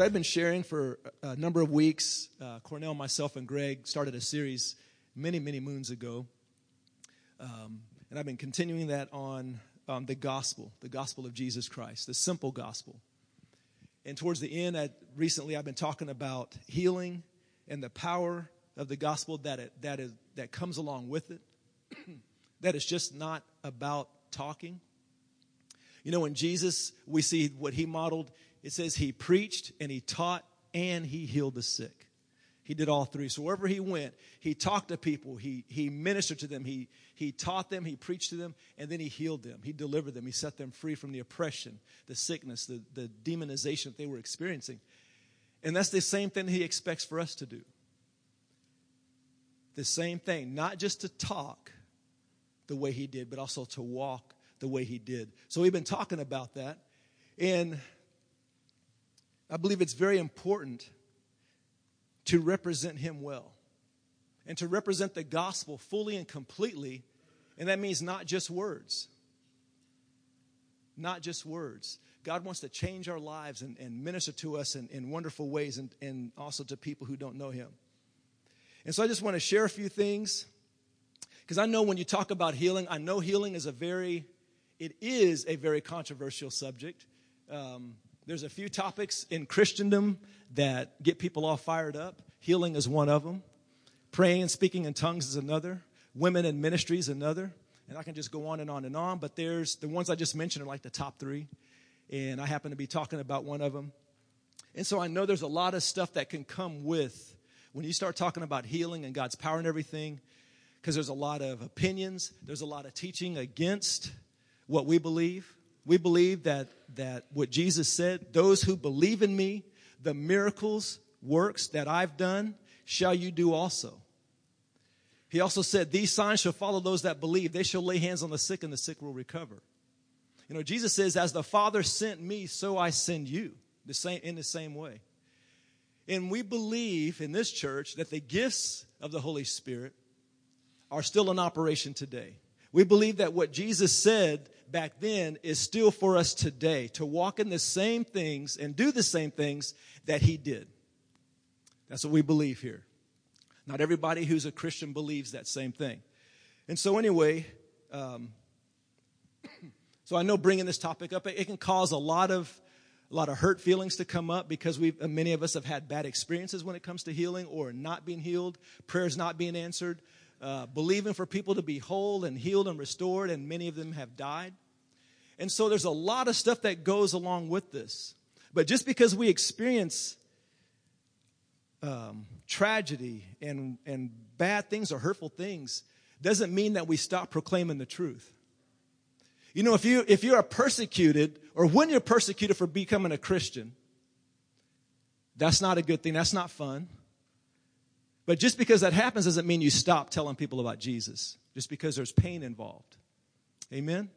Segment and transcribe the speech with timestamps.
[0.00, 4.14] what I've been sharing for a number of weeks, uh, Cornell, myself, and Greg started
[4.14, 4.76] a series
[5.14, 6.24] many, many moons ago.
[7.38, 12.06] Um, and I've been continuing that on um, the gospel, the gospel of Jesus Christ,
[12.06, 12.96] the simple gospel.
[14.06, 17.22] And towards the end, I, recently I've been talking about healing
[17.68, 18.48] and the power
[18.78, 21.42] of the gospel that, it, that, is, that comes along with it.
[22.62, 24.80] that it's just not about talking.
[26.04, 28.30] You know, when Jesus, we see what he modeled,
[28.62, 32.06] it says he preached and he taught and he healed the sick.
[32.62, 33.28] He did all three.
[33.28, 37.32] So wherever he went, he talked to people, he, he ministered to them, he, he
[37.32, 39.60] taught them, he preached to them, and then he healed them.
[39.64, 43.84] He delivered them, he set them free from the oppression, the sickness, the, the demonization
[43.84, 44.78] that they were experiencing.
[45.64, 47.62] And that's the same thing he expects for us to do.
[49.74, 51.72] The same thing, not just to talk
[52.68, 55.32] the way he did, but also to walk the way he did.
[55.48, 56.78] So we've been talking about that.
[57.36, 57.80] And
[59.50, 60.88] I believe it's very important
[62.26, 63.52] to represent him well
[64.46, 67.02] and to represent the gospel fully and completely.
[67.58, 69.08] And that means not just words.
[70.96, 71.98] Not just words.
[72.22, 75.78] God wants to change our lives and, and minister to us in, in wonderful ways
[75.78, 77.68] and, and also to people who don't know him.
[78.84, 80.46] And so I just want to share a few things
[81.42, 84.26] because I know when you talk about healing, I know healing is a very,
[84.78, 87.06] it is a very controversial subject.
[87.50, 87.94] Um,
[88.30, 90.16] there's a few topics in Christendom
[90.54, 92.22] that get people all fired up.
[92.38, 93.42] Healing is one of them.
[94.12, 95.82] Praying and speaking in tongues is another.
[96.14, 97.50] Women in ministry is another.
[97.88, 100.14] And I can just go on and on and on, but there's the ones I
[100.14, 101.48] just mentioned are like the top three.
[102.08, 103.90] And I happen to be talking about one of them.
[104.76, 107.34] And so I know there's a lot of stuff that can come with
[107.72, 110.20] when you start talking about healing and God's power and everything,
[110.80, 114.12] because there's a lot of opinions, there's a lot of teaching against
[114.68, 115.52] what we believe.
[115.84, 119.64] We believe that, that what Jesus said, those who believe in me,
[120.02, 124.00] the miracles, works that I've done, shall you do also.
[125.28, 127.52] He also said, These signs shall follow those that believe.
[127.52, 129.62] They shall lay hands on the sick, and the sick will recover.
[130.48, 133.52] You know, Jesus says, As the Father sent me, so I send you,
[133.86, 135.00] the same, in the same way.
[136.08, 139.92] And we believe in this church that the gifts of the Holy Spirit
[140.90, 142.34] are still in operation today.
[142.72, 147.38] We believe that what Jesus said back then is still for us today to walk
[147.40, 149.74] in the same things and do the same things
[150.06, 150.68] that he did.
[151.88, 152.84] That's what we believe here.
[153.66, 156.02] Not everybody who's a Christian believes that same thing.
[156.68, 157.46] And so, anyway,
[157.92, 158.30] um,
[160.04, 162.54] so I know bringing this topic up, it can cause a lot of
[163.10, 165.88] a lot of hurt feelings to come up because we many of us have had
[165.88, 168.56] bad experiences when it comes to healing or not being healed,
[168.86, 170.00] prayers not being answered
[170.40, 173.92] uh, believing for people to be whole and healed and restored, and many of them
[173.92, 174.54] have died.
[175.38, 178.14] And so there's a lot of stuff that goes along with this.
[178.52, 180.16] But just because we experience
[181.82, 185.82] um, tragedy and, and bad things or hurtful things
[186.20, 188.32] doesn't mean that we stop proclaiming the truth.
[189.54, 193.18] You know, if you if you are persecuted or when you're persecuted for becoming a
[193.18, 193.72] Christian,
[195.36, 196.12] that's not a good thing.
[196.12, 196.88] That's not fun.
[198.26, 201.96] But just because that happens doesn't mean you stop telling people about Jesus, just because
[201.96, 202.96] there's pain involved.
[203.72, 204.10] Amen?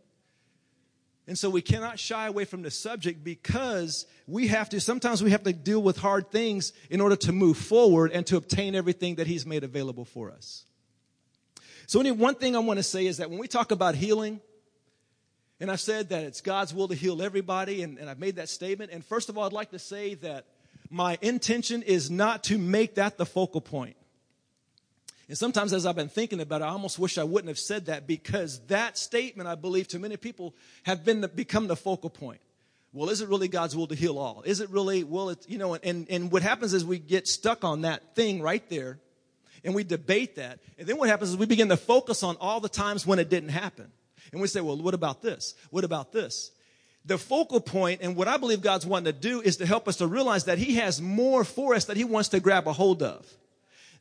[1.25, 5.31] And so we cannot shy away from the subject because we have to, sometimes we
[5.31, 9.15] have to deal with hard things in order to move forward and to obtain everything
[9.15, 10.65] that He's made available for us.
[11.87, 14.41] So, only one thing I want to say is that when we talk about healing,
[15.59, 18.49] and I've said that it's God's will to heal everybody, and, and I've made that
[18.49, 18.91] statement.
[18.91, 20.45] And first of all, I'd like to say that
[20.93, 23.95] my intention is not to make that the focal point.
[25.27, 27.87] And sometimes as I've been thinking about it, I almost wish I wouldn't have said
[27.87, 32.11] that because that statement, I believe, to many people have been the, become the focal
[32.11, 32.41] point.
[32.91, 34.43] Well, is it really God's will to heal all?
[34.45, 37.63] Is it really, well, it, you know, and, and what happens is we get stuck
[37.63, 38.99] on that thing right there
[39.63, 40.59] and we debate that.
[40.77, 43.29] And then what happens is we begin to focus on all the times when it
[43.31, 43.91] didn't happen.
[44.31, 45.55] And we say, well, what about this?
[45.71, 46.51] What about this?
[47.05, 49.97] The focal point and what I believe God's wanting to do is to help us
[49.97, 53.03] to realize that He has more for us that He wants to grab a hold
[53.03, 53.25] of.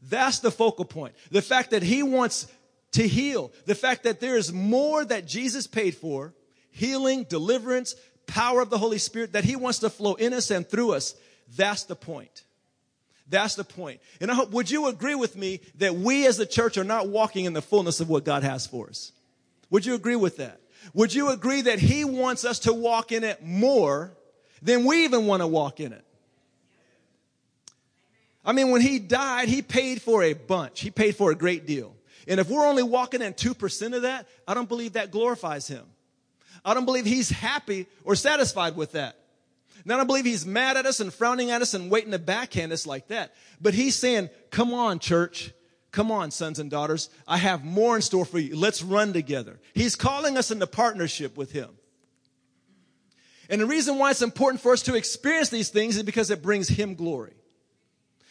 [0.03, 1.15] That's the focal point.
[1.31, 2.49] The fact that he wants
[2.93, 3.53] to heal.
[3.67, 6.35] The fact that there is more that Jesus paid for,
[6.71, 7.95] healing, deliverance,
[8.27, 11.15] power of the Holy Spirit, that he wants to flow in us and through us.
[11.57, 12.43] That's the point.
[13.29, 14.01] That's the point.
[14.21, 17.09] And I hope, would you agree with me that we as the church are not
[17.09, 19.13] walking in the fullness of what God has for us?
[19.71, 20.61] Would you agree with that?
[20.95, 24.13] Would you agree that he wants us to walk in it more
[24.61, 26.05] than we even want to walk in it?
[28.45, 30.81] I mean, when he died, he paid for a bunch.
[30.81, 31.95] He paid for a great deal.
[32.27, 35.85] And if we're only walking in 2% of that, I don't believe that glorifies him.
[36.65, 39.17] I don't believe he's happy or satisfied with that.
[39.85, 42.19] Now, I don't believe he's mad at us and frowning at us and waiting to
[42.19, 43.35] backhand us like that.
[43.61, 45.53] But he's saying, come on, church.
[45.93, 47.11] Come on, sons and daughters.
[47.29, 48.57] I have more in store for you.
[48.57, 49.61] Let's run together.
[49.75, 51.69] He's calling us into partnership with him.
[53.51, 56.43] And the reason why it's important for us to experience these things is because it
[56.43, 57.35] brings him glory.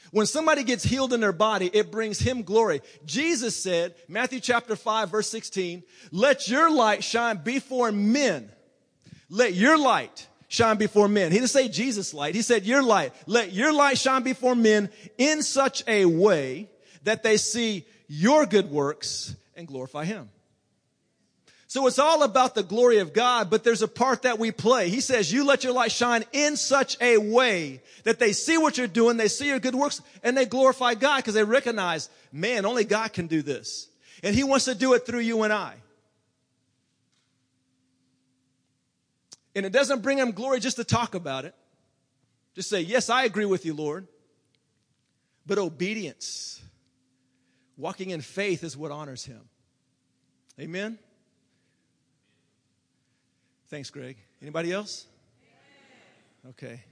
[0.09, 2.81] When somebody gets healed in their body, it brings him glory.
[3.05, 8.51] Jesus said, Matthew chapter 5 verse 16, let your light shine before men.
[9.29, 11.31] Let your light shine before men.
[11.31, 12.33] He didn't say Jesus light.
[12.33, 13.13] He said your light.
[13.27, 16.70] Let your light shine before men in such a way
[17.03, 20.29] that they see your good works and glorify him.
[21.67, 24.89] So it's all about the glory of God, but there's a part that we play.
[24.89, 28.77] He says, you let your light shine in such a way that they see what
[28.77, 32.65] you're doing, they see your good works, and they glorify God because they recognize, man,
[32.65, 33.87] only God can do this.
[34.21, 35.75] And He wants to do it through you and I.
[39.55, 41.55] And it doesn't bring Him glory just to talk about it.
[42.53, 44.07] Just say, yes, I agree with you, Lord.
[45.45, 46.60] But obedience,
[47.81, 49.41] walking in faith is what honors Him.
[50.59, 50.99] Amen?
[53.69, 54.17] Thanks, Greg.
[54.41, 55.07] Anybody else?
[56.49, 56.83] Okay.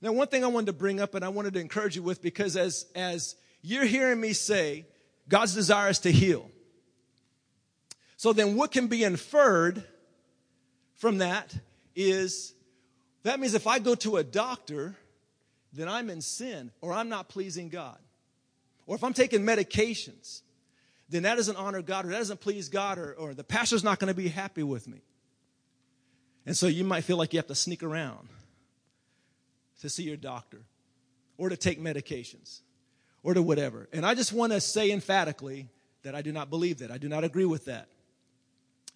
[0.00, 2.22] Now, one thing I wanted to bring up and I wanted to encourage you with
[2.22, 4.84] because as, as you're hearing me say,
[5.28, 6.50] God's desire is to heal.
[8.16, 9.82] So then what can be inferred
[10.96, 11.56] from that
[11.96, 12.54] is
[13.22, 14.96] that means if I go to a doctor,
[15.74, 17.98] then I'm in sin or I'm not pleasing God.
[18.86, 20.42] Or if I'm taking medications,
[21.08, 23.98] then that doesn't honor God or that doesn't please God or, or the pastor's not
[23.98, 25.00] going to be happy with me.
[26.46, 28.28] And so you might feel like you have to sneak around
[29.80, 30.60] to see your doctor
[31.38, 32.60] or to take medications
[33.22, 33.88] or to whatever.
[33.92, 35.68] And I just want to say emphatically
[36.02, 36.90] that I do not believe that.
[36.90, 37.88] I do not agree with that.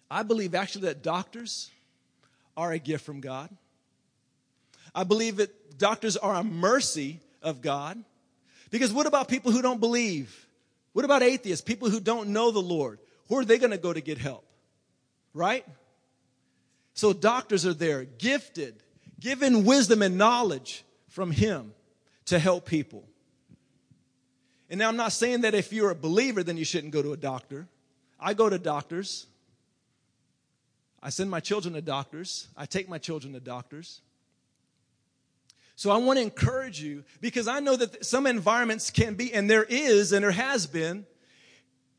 [0.09, 1.71] I believe actually that doctors
[2.55, 3.49] are a gift from God.
[4.93, 7.97] I believe that doctors are a mercy of God.
[8.69, 10.47] Because what about people who don't believe?
[10.93, 12.99] What about atheists, people who don't know the Lord?
[13.27, 14.45] Where are they going to go to get help?
[15.33, 15.65] Right?
[16.93, 18.83] So doctors are there, gifted,
[19.19, 21.73] given wisdom and knowledge from Him
[22.25, 23.03] to help people.
[24.69, 27.13] And now I'm not saying that if you're a believer, then you shouldn't go to
[27.13, 27.67] a doctor.
[28.19, 29.25] I go to doctors.
[31.01, 32.49] I send my children to doctors.
[32.57, 34.01] I take my children to doctors.
[35.79, 39.49] So I want to encourage you because I know that some environments can be, and
[39.49, 41.05] there is, and there has been,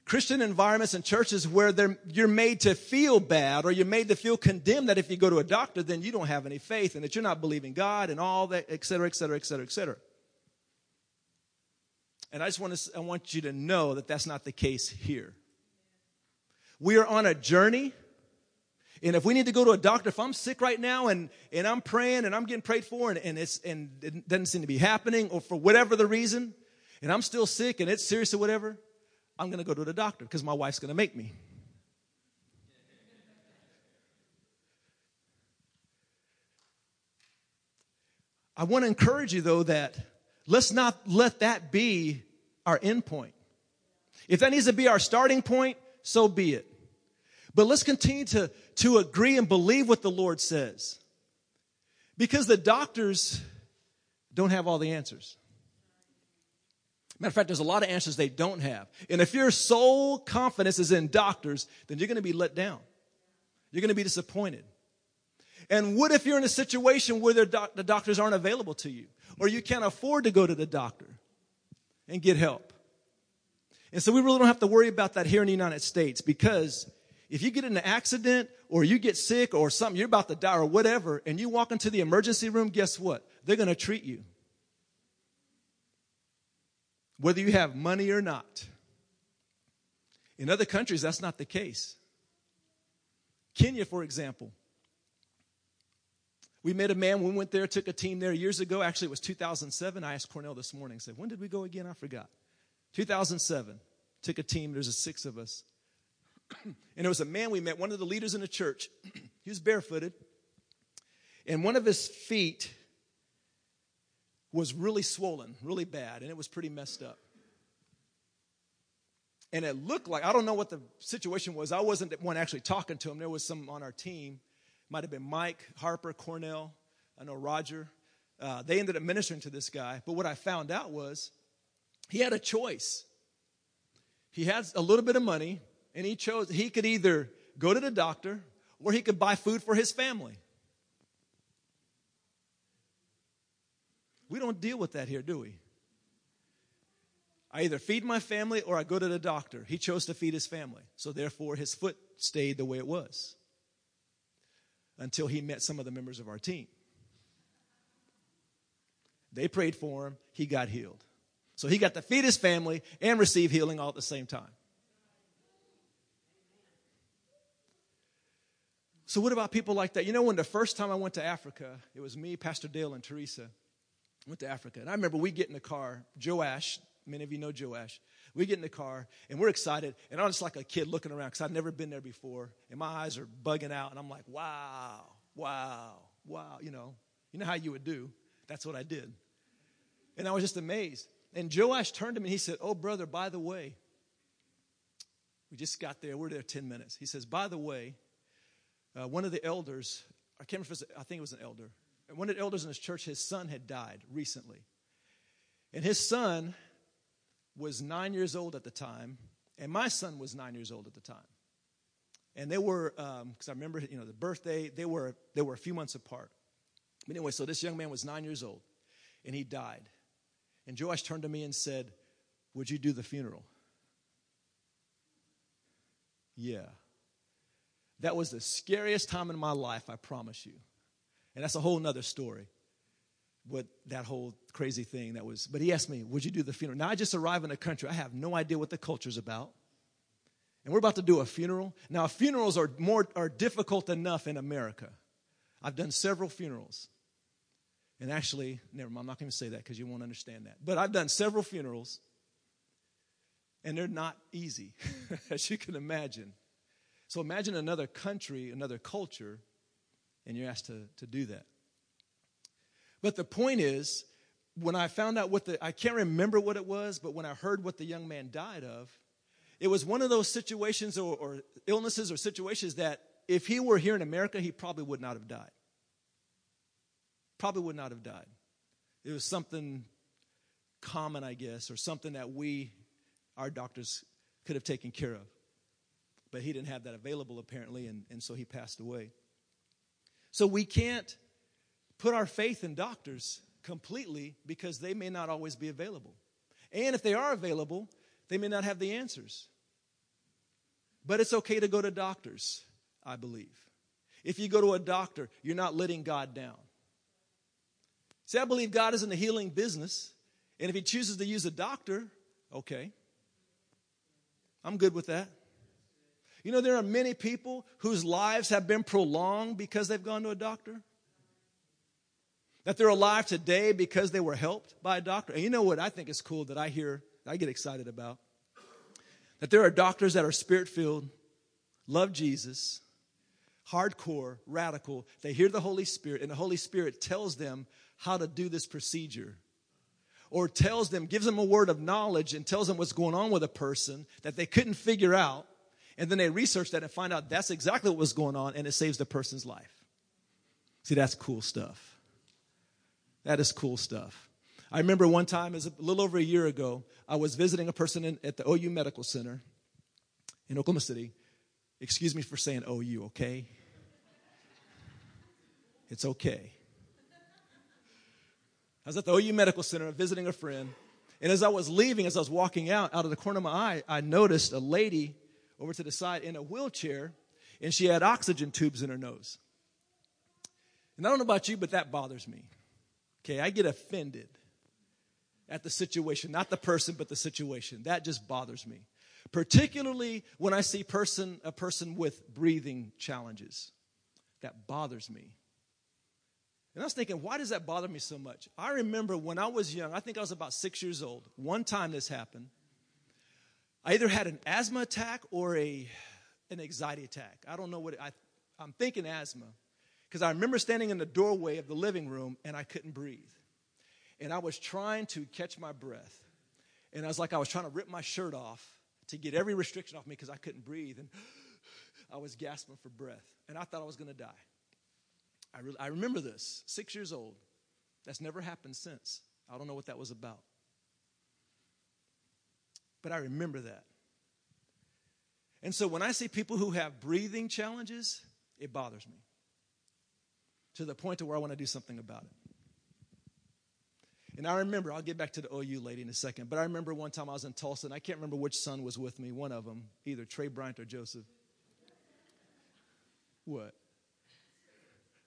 [0.04, 1.72] Christian environments and churches where
[2.06, 5.30] you're made to feel bad or you're made to feel condemned that if you go
[5.30, 8.10] to a doctor, then you don't have any faith and that you're not believing God
[8.10, 9.96] and all that, et cetera, et cetera, et cetera, et cetera.
[12.34, 14.90] And I just want to, I want you to know that that's not the case
[14.90, 15.32] here.
[16.78, 17.94] We are on a journey
[19.02, 21.30] and if we need to go to a doctor, if I'm sick right now and,
[21.52, 24.60] and I'm praying and I'm getting prayed for and, and, it's, and it doesn't seem
[24.60, 26.52] to be happening or for whatever the reason,
[27.00, 28.76] and I'm still sick and it's serious or whatever,
[29.38, 31.32] I'm going to go to the doctor because my wife's going to make me.
[38.54, 39.96] I want to encourage you though that
[40.46, 42.22] let's not let that be
[42.66, 43.32] our end point.
[44.28, 46.69] If that needs to be our starting point, so be it.
[47.54, 50.98] But let's continue to, to agree and believe what the Lord says.
[52.16, 53.40] Because the doctors
[54.32, 55.36] don't have all the answers.
[57.18, 58.88] Matter of fact, there's a lot of answers they don't have.
[59.10, 62.78] And if your sole confidence is in doctors, then you're going to be let down.
[63.72, 64.64] You're going to be disappointed.
[65.68, 69.06] And what if you're in a situation where doc- the doctors aren't available to you,
[69.38, 71.06] or you can't afford to go to the doctor
[72.08, 72.72] and get help?
[73.92, 76.20] And so we really don't have to worry about that here in the United States
[76.20, 76.90] because
[77.30, 80.34] if you get in an accident or you get sick or something, you're about to
[80.34, 83.26] die or whatever, and you walk into the emergency room, guess what?
[83.44, 84.24] They're going to treat you.
[87.18, 88.66] Whether you have money or not.
[90.38, 91.94] In other countries, that's not the case.
[93.54, 94.50] Kenya, for example.
[96.62, 98.82] We met a man, we went there, took a team there years ago.
[98.82, 100.02] Actually, it was 2007.
[100.02, 101.86] I asked Cornell this morning, said, when did we go again?
[101.86, 102.28] I forgot.
[102.94, 103.80] 2007.
[104.22, 105.62] Took a team, there's a six of us.
[106.64, 108.88] and there was a man we met, one of the leaders in the church.
[109.14, 110.12] he was barefooted,
[111.46, 112.72] and one of his feet
[114.52, 117.18] was really swollen, really bad, and it was pretty messed up.
[119.52, 121.72] And it looked like, I don't know what the situation was.
[121.72, 123.18] I wasn't the one actually talking to him.
[123.18, 124.40] There was some on our team.
[124.88, 126.72] Might have been Mike, Harper, Cornell,
[127.20, 127.88] I know Roger.
[128.40, 130.02] Uh, they ended up ministering to this guy.
[130.06, 131.30] But what I found out was
[132.08, 133.04] he had a choice.
[134.30, 135.60] He had a little bit of money,
[135.94, 138.40] and he chose, he could either go to the doctor
[138.82, 140.34] or he could buy food for his family.
[144.28, 145.56] We don't deal with that here, do we?
[147.52, 149.64] I either feed my family or I go to the doctor.
[149.66, 150.82] He chose to feed his family.
[150.96, 153.34] So therefore, his foot stayed the way it was
[154.98, 156.68] until he met some of the members of our team.
[159.32, 161.04] They prayed for him, he got healed.
[161.56, 164.50] So he got to feed his family and receive healing all at the same time.
[169.10, 170.06] So, what about people like that?
[170.06, 172.94] You know, when the first time I went to Africa, it was me, Pastor Dale,
[172.94, 173.50] and Teresa
[174.24, 174.78] went to Africa.
[174.78, 178.00] And I remember we get in the car, Joash, many of you know Joash.
[178.36, 179.96] We get in the car and we're excited.
[180.12, 182.52] And I'm just like a kid looking around because I've never been there before.
[182.70, 183.90] And my eyes are bugging out.
[183.90, 185.00] And I'm like, wow,
[185.34, 186.58] wow, wow.
[186.60, 186.94] You know,
[187.32, 188.12] you know how you would do.
[188.46, 189.12] That's what I did.
[190.18, 191.08] And I was just amazed.
[191.34, 193.74] And Joash turned to me and he said, Oh, brother, by the way,
[195.50, 196.16] we just got there.
[196.16, 196.94] We're there 10 minutes.
[196.94, 197.96] He says, By the way,
[198.96, 200.04] uh, one of the elders,
[200.40, 201.70] I can't remember I think it was an elder,
[202.14, 204.64] one of the elders in his church, his son had died recently.
[205.72, 206.54] And his son
[207.56, 209.18] was nine years old at the time,
[209.58, 211.16] and my son was nine years old at the time.
[212.36, 215.54] And they were, because um, I remember, you know, the birthday, they were, they were
[215.54, 216.30] a few months apart.
[217.06, 218.60] But anyway, so this young man was nine years old,
[219.24, 219.82] and he died.
[220.66, 221.92] And Joash turned to me and said,
[222.54, 223.42] Would you do the funeral?
[226.36, 226.66] Yeah.
[228.00, 230.54] That was the scariest time in my life, I promise you.
[231.34, 232.48] And that's a whole nother story.
[233.46, 235.46] What that whole crazy thing that was.
[235.46, 236.78] But he asked me, Would you do the funeral?
[236.78, 237.88] Now I just arrived in a country.
[237.88, 239.50] I have no idea what the culture's about.
[240.64, 241.74] And we're about to do a funeral.
[241.88, 244.90] Now, funerals are more are difficult enough in America.
[245.62, 246.88] I've done several funerals.
[247.98, 250.56] And actually, never mind, I'm not going to say that because you won't understand that.
[250.64, 252.00] But I've done several funerals,
[253.62, 254.72] and they're not easy,
[255.30, 256.32] as you can imagine.
[257.10, 259.40] So imagine another country, another culture,
[260.28, 261.44] and you're asked to, to do that.
[263.02, 264.04] But the point is,
[264.54, 267.34] when I found out what the, I can't remember what it was, but when I
[267.34, 268.92] heard what the young man died of,
[269.58, 273.78] it was one of those situations or, or illnesses or situations that if he were
[273.78, 275.50] here in America, he probably would not have died.
[277.38, 278.26] Probably would not have died.
[279.04, 279.84] It was something
[280.80, 282.70] common, I guess, or something that we,
[283.36, 284.04] our doctors,
[284.46, 285.26] could have taken care of.
[286.30, 289.10] But he didn't have that available, apparently, and, and so he passed away.
[290.30, 291.16] So we can't
[291.98, 296.14] put our faith in doctors completely because they may not always be available.
[296.72, 297.88] And if they are available,
[298.28, 299.48] they may not have the answers.
[301.04, 302.64] But it's okay to go to doctors,
[303.04, 303.58] I believe.
[304.22, 306.56] If you go to a doctor, you're not letting God down.
[308.26, 310.12] See, I believe God is in the healing business.
[310.60, 312.06] And if He chooses to use a doctor,
[312.54, 312.92] okay.
[314.62, 315.28] I'm good with that.
[316.42, 320.30] You know, there are many people whose lives have been prolonged because they've gone to
[320.30, 320.80] a doctor.
[322.64, 325.32] That they're alive today because they were helped by a doctor.
[325.32, 328.18] And you know what I think is cool that I hear, I get excited about?
[329.40, 331.08] That there are doctors that are spirit filled,
[331.86, 332.80] love Jesus,
[333.70, 335.06] hardcore, radical.
[335.22, 337.66] They hear the Holy Spirit, and the Holy Spirit tells them
[337.96, 339.38] how to do this procedure.
[340.30, 343.30] Or tells them, gives them a word of knowledge and tells them what's going on
[343.30, 345.46] with a person that they couldn't figure out
[346.00, 348.66] and then they research that and find out that's exactly what was going on, and
[348.66, 349.84] it saves the person's life.
[350.82, 351.98] See, that's cool stuff.
[353.24, 354.30] That is cool stuff.
[354.72, 357.72] I remember one time, as a little over a year ago, I was visiting a
[357.74, 359.42] person in, at the OU Medical Center
[360.48, 361.12] in Oklahoma City.
[361.82, 363.44] Excuse me for saying OU, okay?
[365.90, 366.50] It's okay.
[368.86, 370.70] I was at the OU Medical Center visiting a friend,
[371.20, 373.42] and as I was leaving, as I was walking out, out of the corner of
[373.42, 375.14] my eye, I noticed a lady
[375.60, 377.12] over to the side in a wheelchair,
[377.60, 379.38] and she had oxygen tubes in her nose.
[380.96, 382.44] And I don't know about you, but that bothers me.
[383.24, 384.28] Okay, I get offended
[385.48, 387.82] at the situation, not the person, but the situation.
[387.82, 388.86] That just bothers me.
[389.32, 393.72] Particularly when I see person a person with breathing challenges.
[394.42, 395.32] That bothers me.
[396.74, 398.48] And I was thinking, why does that bother me so much?
[398.56, 401.28] I remember when I was young, I think I was about six years old.
[401.36, 402.46] One time this happened.
[403.84, 405.88] I either had an asthma attack or a,
[406.50, 407.44] an anxiety attack.
[407.48, 408.10] I don't know what, it, I,
[408.58, 409.46] I'm thinking asthma.
[410.08, 413.30] Because I remember standing in the doorway of the living room and I couldn't breathe.
[414.20, 416.18] And I was trying to catch my breath.
[416.92, 418.74] And I was like, I was trying to rip my shirt off
[419.08, 420.98] to get every restriction off me because I couldn't breathe.
[420.98, 421.08] And
[422.12, 423.24] I was gasping for breath.
[423.48, 424.28] And I thought I was going to die.
[425.54, 427.36] I, re- I remember this, six years old.
[428.04, 429.20] That's never happened since.
[429.52, 430.40] I don't know what that was about.
[433.02, 433.84] But I remember that.
[435.62, 438.22] And so when I see people who have breathing challenges,
[438.60, 439.16] It bothers me
[440.74, 442.30] to the point to where I want to do something about it.
[444.36, 446.62] And I remember, I'll get back to the OU lady in a second, but I
[446.62, 449.18] remember one time I was in Tulsa, and I can't remember which son was with
[449.18, 451.24] me, one of them, either Trey Bryant or Joseph.
[453.44, 453.74] What?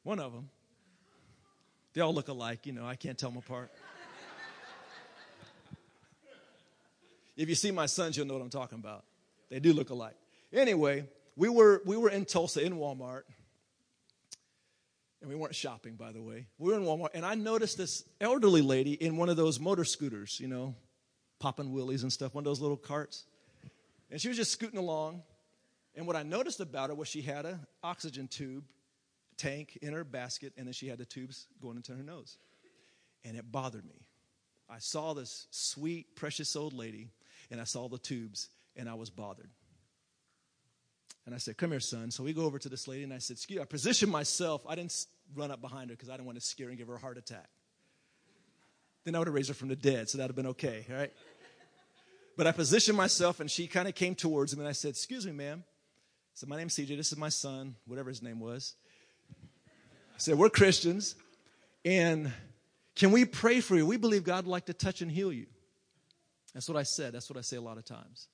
[0.04, 0.50] One of them.
[1.94, 3.72] They all look alike, you know, I can't tell them apart.
[7.36, 9.04] If you see my sons, you'll know what I'm talking about.
[9.50, 10.16] They do look alike.
[10.52, 13.24] Anyway, we were, we were in Tulsa in Walmart.
[15.22, 16.48] And we weren't shopping, by the way.
[16.58, 19.86] We were in Walmart, and I noticed this elderly lady in one of those motor
[19.86, 20.76] scooters, you know,
[21.40, 23.26] popping wheelies and stuff, one of those little carts.
[24.12, 25.24] And she was just scooting along.
[25.96, 28.66] And what I noticed about her was she had an oxygen tube
[29.38, 32.38] tank in her basket, and then she had the tubes going into her nose.
[33.24, 34.06] And it bothered me.
[34.70, 37.10] I saw this sweet, precious old lady,
[37.52, 39.50] and I saw the tubes, and I was bothered.
[41.26, 42.12] And I said, Come here, son.
[42.12, 44.62] So we go over to this lady, and I said, Excuse me, I positioned myself.
[44.68, 46.96] I didn't run up behind her because I didn't want to scare and give her
[46.96, 47.48] a heart attack.
[49.06, 50.86] Then I would have raised her from the dead, so that would have been okay,
[50.90, 51.12] right?
[52.36, 55.26] But I positioned myself, and she kind of came towards me, and I said, Excuse
[55.26, 55.64] me, ma'am.
[56.34, 56.98] Said, My name's CJ.
[56.98, 58.74] This is my son, whatever his name was.
[60.16, 61.16] I said, We're Christians,
[61.86, 62.32] and
[62.96, 63.86] can we pray for you?
[63.86, 65.48] We believe God would like to touch and heal you.
[66.54, 67.14] That's what I said.
[67.14, 68.28] That's what I say a lot of times.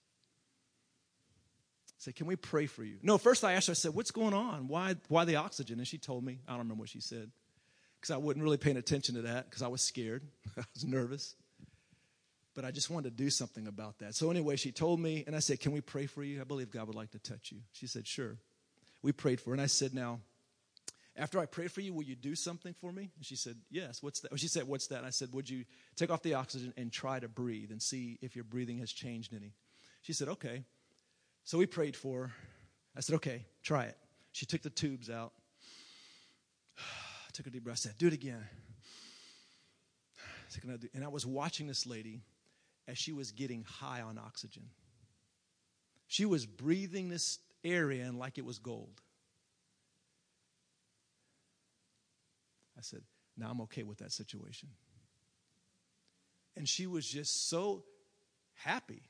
[1.88, 2.97] I said, Can we pray for you?
[3.01, 4.67] No, first I asked her, I said, What's going on?
[4.67, 5.79] Why, why the oxygen?
[5.79, 6.39] And she told me.
[6.47, 7.31] I don't remember what she said
[7.99, 10.23] because I wasn't really paying attention to that because I was scared.
[10.57, 11.35] I was nervous.
[12.55, 14.15] But I just wanted to do something about that.
[14.15, 16.41] So, anyway, she told me, and I said, Can we pray for you?
[16.41, 17.59] I believe God would like to touch you.
[17.71, 18.38] She said, Sure.
[19.01, 19.53] We prayed for her.
[19.53, 20.19] And I said, Now,
[21.19, 23.11] after I pray for you, will you do something for me?
[23.15, 24.01] And she said, Yes.
[24.01, 24.39] What's that?
[24.39, 24.99] She said, What's that?
[24.99, 28.17] And I said, Would you take off the oxygen and try to breathe and see
[28.21, 29.53] if your breathing has changed any?
[30.01, 30.63] She said, Okay.
[31.44, 32.31] So we prayed for her.
[32.96, 33.98] I said, Okay, try it.
[34.31, 35.33] She took the tubes out.
[37.33, 37.79] took a deep breath.
[37.79, 38.44] Said, Do it again.
[40.96, 42.24] And I was watching this lady
[42.87, 44.63] as she was getting high on oxygen.
[46.07, 49.00] She was breathing this air in like it was gold.
[52.79, 53.01] I said,
[53.37, 54.70] Now I'm okay with that situation.
[56.55, 57.83] And she was just so
[58.55, 59.03] happy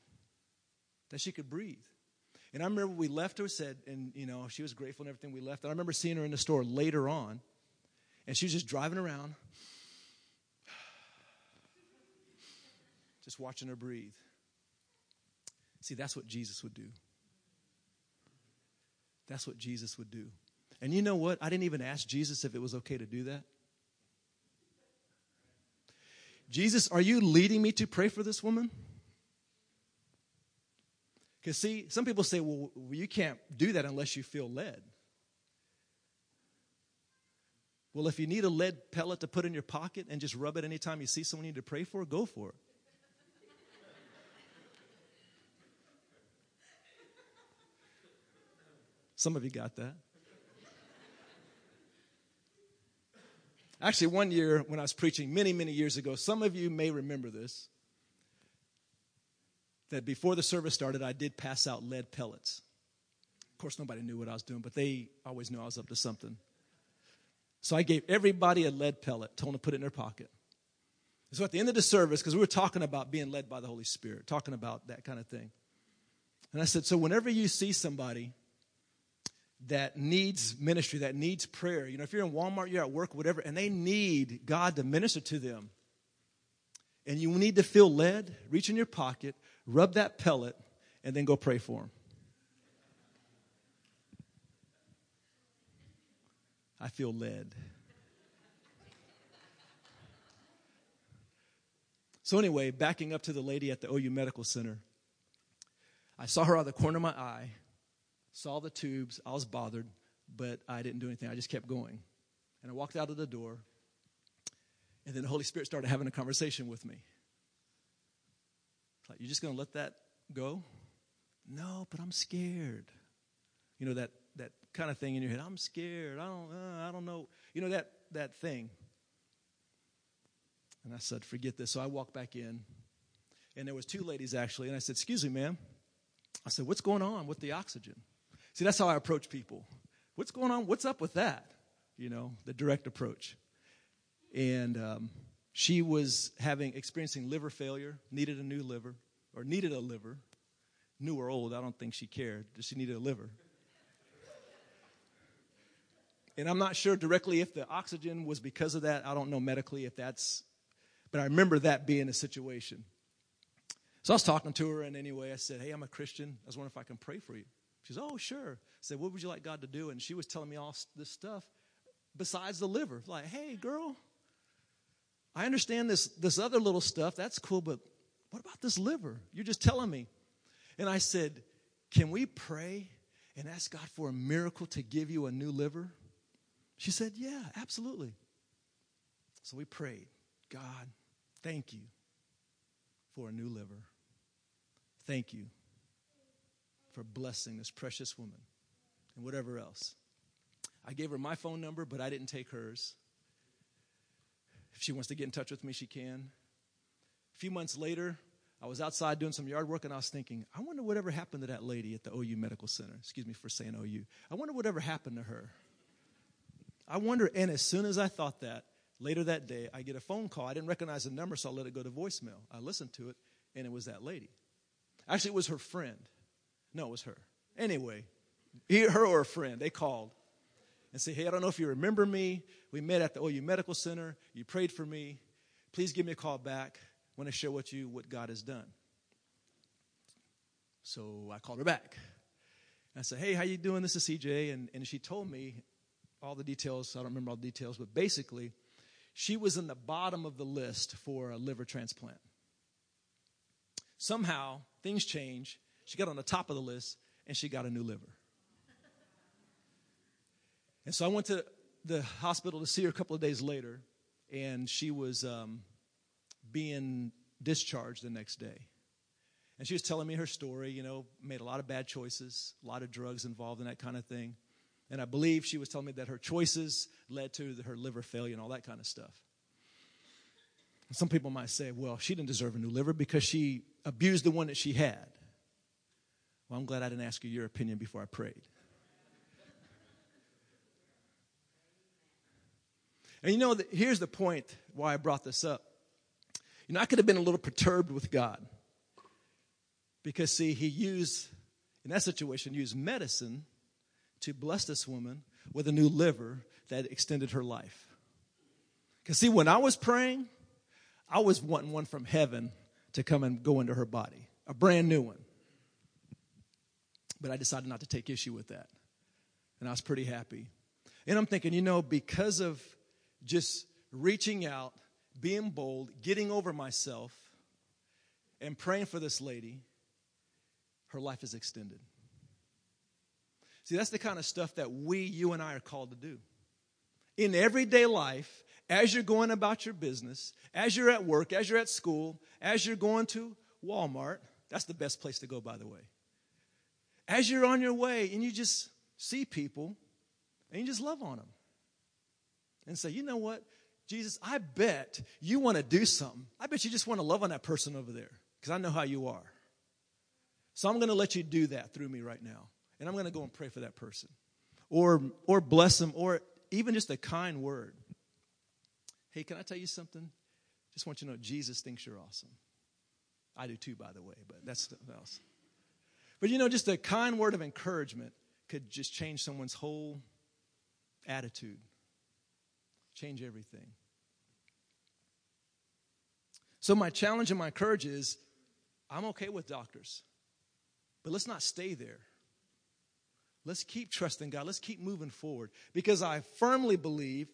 [1.10, 1.78] that she could breathe.
[2.52, 5.32] And I remember we left her, said, and you know, she was grateful and everything
[5.32, 5.62] we left.
[5.62, 7.40] And I remember seeing her in the store later on,
[8.26, 9.34] and she was just driving around,
[13.24, 14.12] just watching her breathe.
[15.80, 16.88] See, that's what Jesus would do.
[19.28, 20.26] That's what Jesus would do.
[20.82, 21.38] And you know what?
[21.40, 23.44] I didn't even ask Jesus if it was okay to do that.
[26.50, 28.70] Jesus, are you leading me to pray for this woman?
[31.40, 34.82] Because, see, some people say, well, you can't do that unless you feel led.
[37.94, 40.56] Well, if you need a lead pellet to put in your pocket and just rub
[40.56, 42.54] it anytime you see someone you need to pray for, go for it.
[49.16, 49.96] Some of you got that.
[53.82, 56.90] Actually, one year when I was preaching many, many years ago, some of you may
[56.90, 57.68] remember this,
[59.90, 62.62] that before the service started, I did pass out lead pellets.
[63.52, 65.88] Of course, nobody knew what I was doing, but they always knew I was up
[65.88, 66.36] to something.
[67.62, 70.30] So I gave everybody a lead pellet, told them to put it in their pocket.
[71.32, 73.60] So at the end of the service, because we were talking about being led by
[73.60, 75.50] the Holy Spirit, talking about that kind of thing.
[76.52, 78.32] And I said, so whenever you see somebody
[79.68, 81.86] that needs ministry, that needs prayer.
[81.86, 84.84] You know, if you're in Walmart, you're at work, whatever, and they need God to
[84.84, 85.70] minister to them,
[87.06, 89.34] and you need to feel led, reach in your pocket,
[89.66, 90.56] rub that pellet,
[91.04, 91.90] and then go pray for them.
[96.80, 97.54] I feel led.
[102.22, 104.78] So, anyway, backing up to the lady at the OU Medical Center,
[106.18, 107.50] I saw her out of the corner of my eye
[108.32, 109.20] saw the tubes.
[109.24, 109.88] I was bothered,
[110.34, 111.28] but I didn't do anything.
[111.28, 112.00] I just kept going.
[112.62, 113.58] And I walked out of the door,
[115.06, 116.96] and then the Holy Spirit started having a conversation with me.
[119.08, 119.94] Like, you're just going to let that
[120.32, 120.62] go?
[121.48, 122.86] No, but I'm scared.
[123.78, 125.40] You know that that kind of thing in your head.
[125.44, 126.18] I'm scared.
[126.18, 126.50] I don't.
[126.52, 127.28] Uh, I don't know.
[127.54, 128.70] You know that that thing.
[130.84, 131.70] And I said, forget this.
[131.70, 132.60] So I walked back in,
[133.56, 135.58] and there was two ladies actually, and I said, excuse me, ma'am.
[136.46, 137.96] I said, what's going on with the oxygen?
[138.60, 139.64] See, that's how I approach people.
[140.16, 140.66] What's going on?
[140.66, 141.46] What's up with that?
[141.96, 143.38] You know, the direct approach.
[144.36, 145.10] And um,
[145.52, 148.96] she was having experiencing liver failure, needed a new liver,
[149.34, 150.18] or needed a liver.
[151.00, 152.44] New or old, I don't think she cared.
[152.60, 153.30] She needed a liver.
[156.36, 159.06] And I'm not sure directly if the oxygen was because of that.
[159.06, 160.42] I don't know medically if that's,
[161.10, 162.84] but I remember that being a situation.
[164.02, 166.36] So I was talking to her, and anyway, I said, Hey, I'm a Christian.
[166.44, 167.44] I was wondering if I can pray for you.
[167.82, 168.58] She said, Oh, sure.
[168.60, 169.90] I said, What would you like God to do?
[169.90, 171.44] And she was telling me all this stuff
[172.16, 173.02] besides the liver.
[173.06, 173.96] Like, hey, girl,
[175.34, 177.16] I understand this, this other little stuff.
[177.16, 177.78] That's cool, but
[178.30, 179.20] what about this liver?
[179.32, 180.06] You're just telling me.
[180.78, 181.42] And I said,
[181.90, 182.88] Can we pray
[183.36, 185.88] and ask God for a miracle to give you a new liver?
[186.76, 188.14] She said, Yeah, absolutely.
[189.42, 190.06] So we prayed,
[190.50, 190.86] God,
[191.42, 191.80] thank you
[193.14, 193.82] for a new liver.
[195.06, 195.46] Thank you
[196.92, 198.40] for blessing this precious woman
[199.16, 199.94] and whatever else.
[200.86, 202.94] I gave her my phone number, but I didn't take hers.
[204.74, 206.30] If she wants to get in touch with me, she can.
[207.36, 208.18] A few months later,
[208.62, 211.42] I was outside doing some yard work and I was thinking, I wonder whatever happened
[211.42, 212.94] to that lady at the OU Medical Center.
[212.98, 214.04] Excuse me for saying OU.
[214.30, 215.50] I wonder whatever happened to her.
[216.86, 218.64] I wonder, and as soon as I thought that,
[218.98, 220.46] later that day, I get a phone call.
[220.46, 222.40] I didn't recognize the number, so I let it go to voicemail.
[222.52, 223.16] I listened to it,
[223.54, 224.30] and it was that lady.
[225.08, 225.98] Actually, it was her friend.
[226.74, 227.16] No, it was her.
[227.58, 228.04] Anyway,
[228.68, 230.10] he, her or a friend, they called
[230.92, 232.42] and say, Hey, I don't know if you remember me.
[232.72, 234.16] We met at the OU Medical Center.
[234.32, 235.18] You prayed for me.
[235.72, 236.78] Please give me a call back.
[236.82, 238.66] I want to share with you what God has done.
[240.82, 241.96] So I called her back.
[242.96, 243.82] I said, Hey, how you doing?
[243.82, 244.52] This is CJ.
[244.52, 245.62] And, and she told me
[246.22, 246.94] all the details.
[246.96, 248.52] I don't remember all the details, but basically,
[249.12, 252.18] she was in the bottom of the list for a liver transplant.
[253.98, 255.58] Somehow, things change.
[255.90, 258.06] She got on the top of the list and she got a new liver.
[260.86, 261.44] And so I went to
[261.84, 263.80] the hospital to see her a couple of days later,
[264.32, 265.62] and she was um,
[266.52, 267.10] being
[267.42, 268.66] discharged the next day.
[269.58, 272.54] And she was telling me her story, you know, made a lot of bad choices,
[272.64, 274.36] a lot of drugs involved in that kind of thing.
[274.92, 278.34] And I believe she was telling me that her choices led to her liver failure
[278.34, 279.10] and all that kind of stuff.
[280.92, 284.30] Some people might say, well, she didn't deserve a new liver because she abused the
[284.30, 285.08] one that she had.
[286.50, 288.42] Well, I'm glad I didn't ask you your opinion before I prayed.
[293.22, 295.62] And you know, here's the point why I brought this up.
[296.66, 298.44] You know, I could have been a little perturbed with God.
[300.02, 301.28] Because, see, he used,
[301.84, 303.44] in that situation, used medicine
[304.22, 307.86] to bless this woman with a new liver that extended her life.
[309.02, 310.26] Because, see, when I was praying,
[311.08, 312.50] I was wanting one from heaven
[312.94, 315.18] to come and go into her body, a brand new one.
[317.20, 318.68] But I decided not to take issue with that.
[319.60, 320.46] And I was pretty happy.
[321.06, 322.62] And I'm thinking, you know, because of
[323.24, 324.72] just reaching out,
[325.18, 327.12] being bold, getting over myself,
[328.40, 329.60] and praying for this lady,
[330.88, 331.80] her life is extended.
[333.64, 336.18] See, that's the kind of stuff that we, you and I, are called to do.
[337.16, 341.58] In everyday life, as you're going about your business, as you're at work, as you're
[341.58, 345.66] at school, as you're going to Walmart, that's the best place to go, by the
[345.66, 345.80] way.
[347.10, 349.76] As you're on your way and you just see people
[350.50, 351.26] and you just love on them
[352.68, 353.42] and say, you know what,
[353.88, 356.24] Jesus, I bet you want to do something.
[356.38, 358.70] I bet you just want to love on that person over there because I know
[358.70, 359.32] how you are.
[360.54, 362.48] So I'm going to let you do that through me right now.
[362.78, 364.08] And I'm going to go and pray for that person.
[364.70, 366.20] Or, or bless them, or
[366.52, 367.74] even just a kind word.
[369.10, 370.10] Hey, can I tell you something?
[370.72, 372.28] Just want you to know Jesus thinks you're awesome.
[373.36, 375.20] I do too, by the way, but that's something else.
[376.20, 378.12] But you know, just a kind word of encouragement
[378.48, 380.00] could just change someone's whole
[381.06, 381.58] attitude
[383.00, 383.66] change everything.
[386.60, 388.18] So, my challenge and my courage is
[388.90, 390.02] I'm okay with doctors,
[391.02, 392.00] but let's not stay there.
[393.46, 394.44] Let's keep trusting God.
[394.44, 397.28] Let's keep moving forward because I firmly believe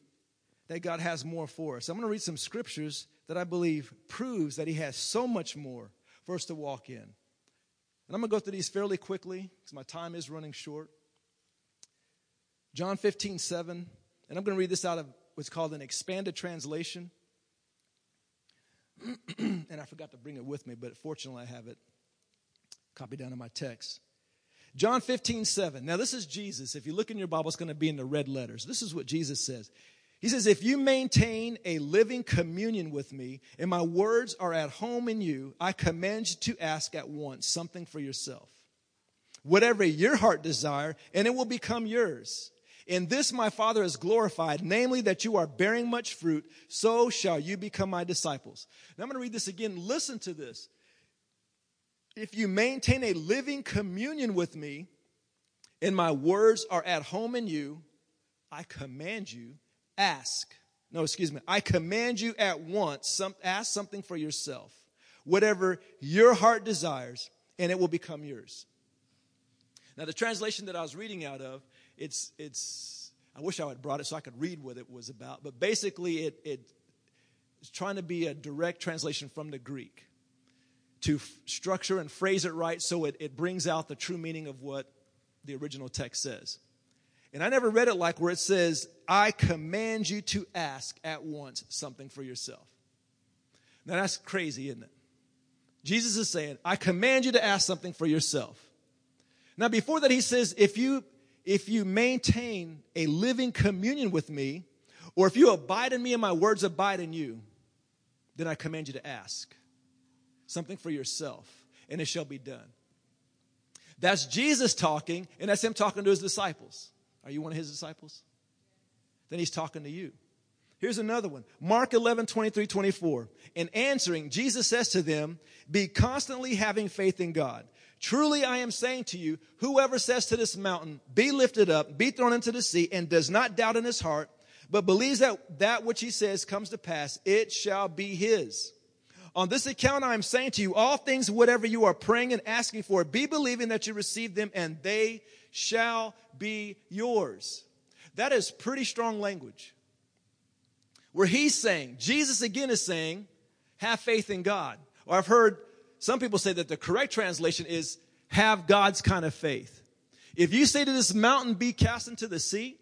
[0.69, 1.89] that God has more for us.
[1.89, 5.57] I'm going to read some scriptures that I believe proves that He has so much
[5.57, 5.91] more
[6.25, 7.09] for us to walk in.
[8.09, 10.91] And I'm going to go through these fairly quickly because my time is running short.
[12.75, 13.87] John 15, 7.
[14.29, 17.11] And I'm going to read this out of what's called an expanded translation.
[19.39, 21.79] and I forgot to bring it with me, but fortunately I have it
[22.95, 24.01] copied down in my text.
[24.75, 25.85] John 15, 7.
[25.85, 26.75] Now, this is Jesus.
[26.75, 28.65] If you look in your Bible, it's going to be in the red letters.
[28.65, 29.71] This is what Jesus says.
[30.19, 34.71] He says, If you maintain a living communion with me, and my words are at
[34.71, 38.49] home in you, I command you to ask at once something for yourself.
[39.43, 42.51] Whatever your heart desire, and it will become yours.
[42.87, 47.39] In this my Father is glorified, namely that you are bearing much fruit, so shall
[47.39, 48.67] you become my disciples.
[48.97, 49.75] Now I'm going to read this again.
[49.77, 50.69] Listen to this.
[52.17, 54.87] If you maintain a living communion with me,
[55.83, 57.83] and my words are at home in you,
[58.51, 59.57] I command you,
[59.99, 60.55] ask.
[60.93, 61.41] No, excuse me.
[61.47, 64.73] I command you at once, some, ask something for yourself,
[65.25, 68.67] whatever your heart desires, and it will become yours.
[69.97, 71.63] Now, the translation that I was reading out of,
[71.97, 75.09] it's, it's, I wish I had brought it so I could read what it was
[75.09, 76.71] about, but basically it, it
[77.61, 80.05] it's trying to be a direct translation from the Greek
[81.01, 84.47] to f- structure and phrase it right so it, it brings out the true meaning
[84.47, 84.93] of what
[85.45, 86.59] the original text says.
[87.37, 91.23] And I never read it like where it says, I command you to ask at
[91.23, 92.67] once something for yourself.
[93.85, 94.91] Now that's crazy, isn't it?
[95.85, 98.59] Jesus is saying, I command you to ask something for yourself.
[99.59, 101.05] Now, before that, he says, if you,
[101.45, 104.65] if you maintain a living communion with me,
[105.15, 107.43] or if you abide in me and my words abide in you,
[108.37, 109.55] then I command you to ask
[110.47, 111.47] something for yourself,
[111.91, 112.73] and it shall be done.
[113.99, 116.93] That's Jesus talking, and that's him talking to his disciples.
[117.27, 118.23] Are you one of his disciples?
[119.31, 120.13] Then he's talking to you.
[120.79, 121.43] Here's another one.
[121.61, 123.29] Mark 11, 23, 24.
[123.57, 127.67] In answering, Jesus says to them, Be constantly having faith in God.
[127.99, 132.13] Truly I am saying to you, whoever says to this mountain, Be lifted up, be
[132.13, 134.31] thrown into the sea, and does not doubt in his heart,
[134.71, 138.73] but believes that that which he says comes to pass, it shall be his.
[139.35, 142.41] On this account, I am saying to you, all things, whatever you are praying and
[142.47, 145.23] asking for, be believing that you receive them, and they
[145.57, 147.65] shall be yours.
[148.17, 149.75] That is pretty strong language.
[151.13, 153.27] Where he's saying, Jesus again is saying,
[153.79, 154.79] have faith in God.
[155.07, 155.57] Or I've heard
[155.99, 157.97] some people say that the correct translation is
[158.29, 159.83] have God's kind of faith.
[160.37, 162.77] If you say to this mountain, be cast into the sea,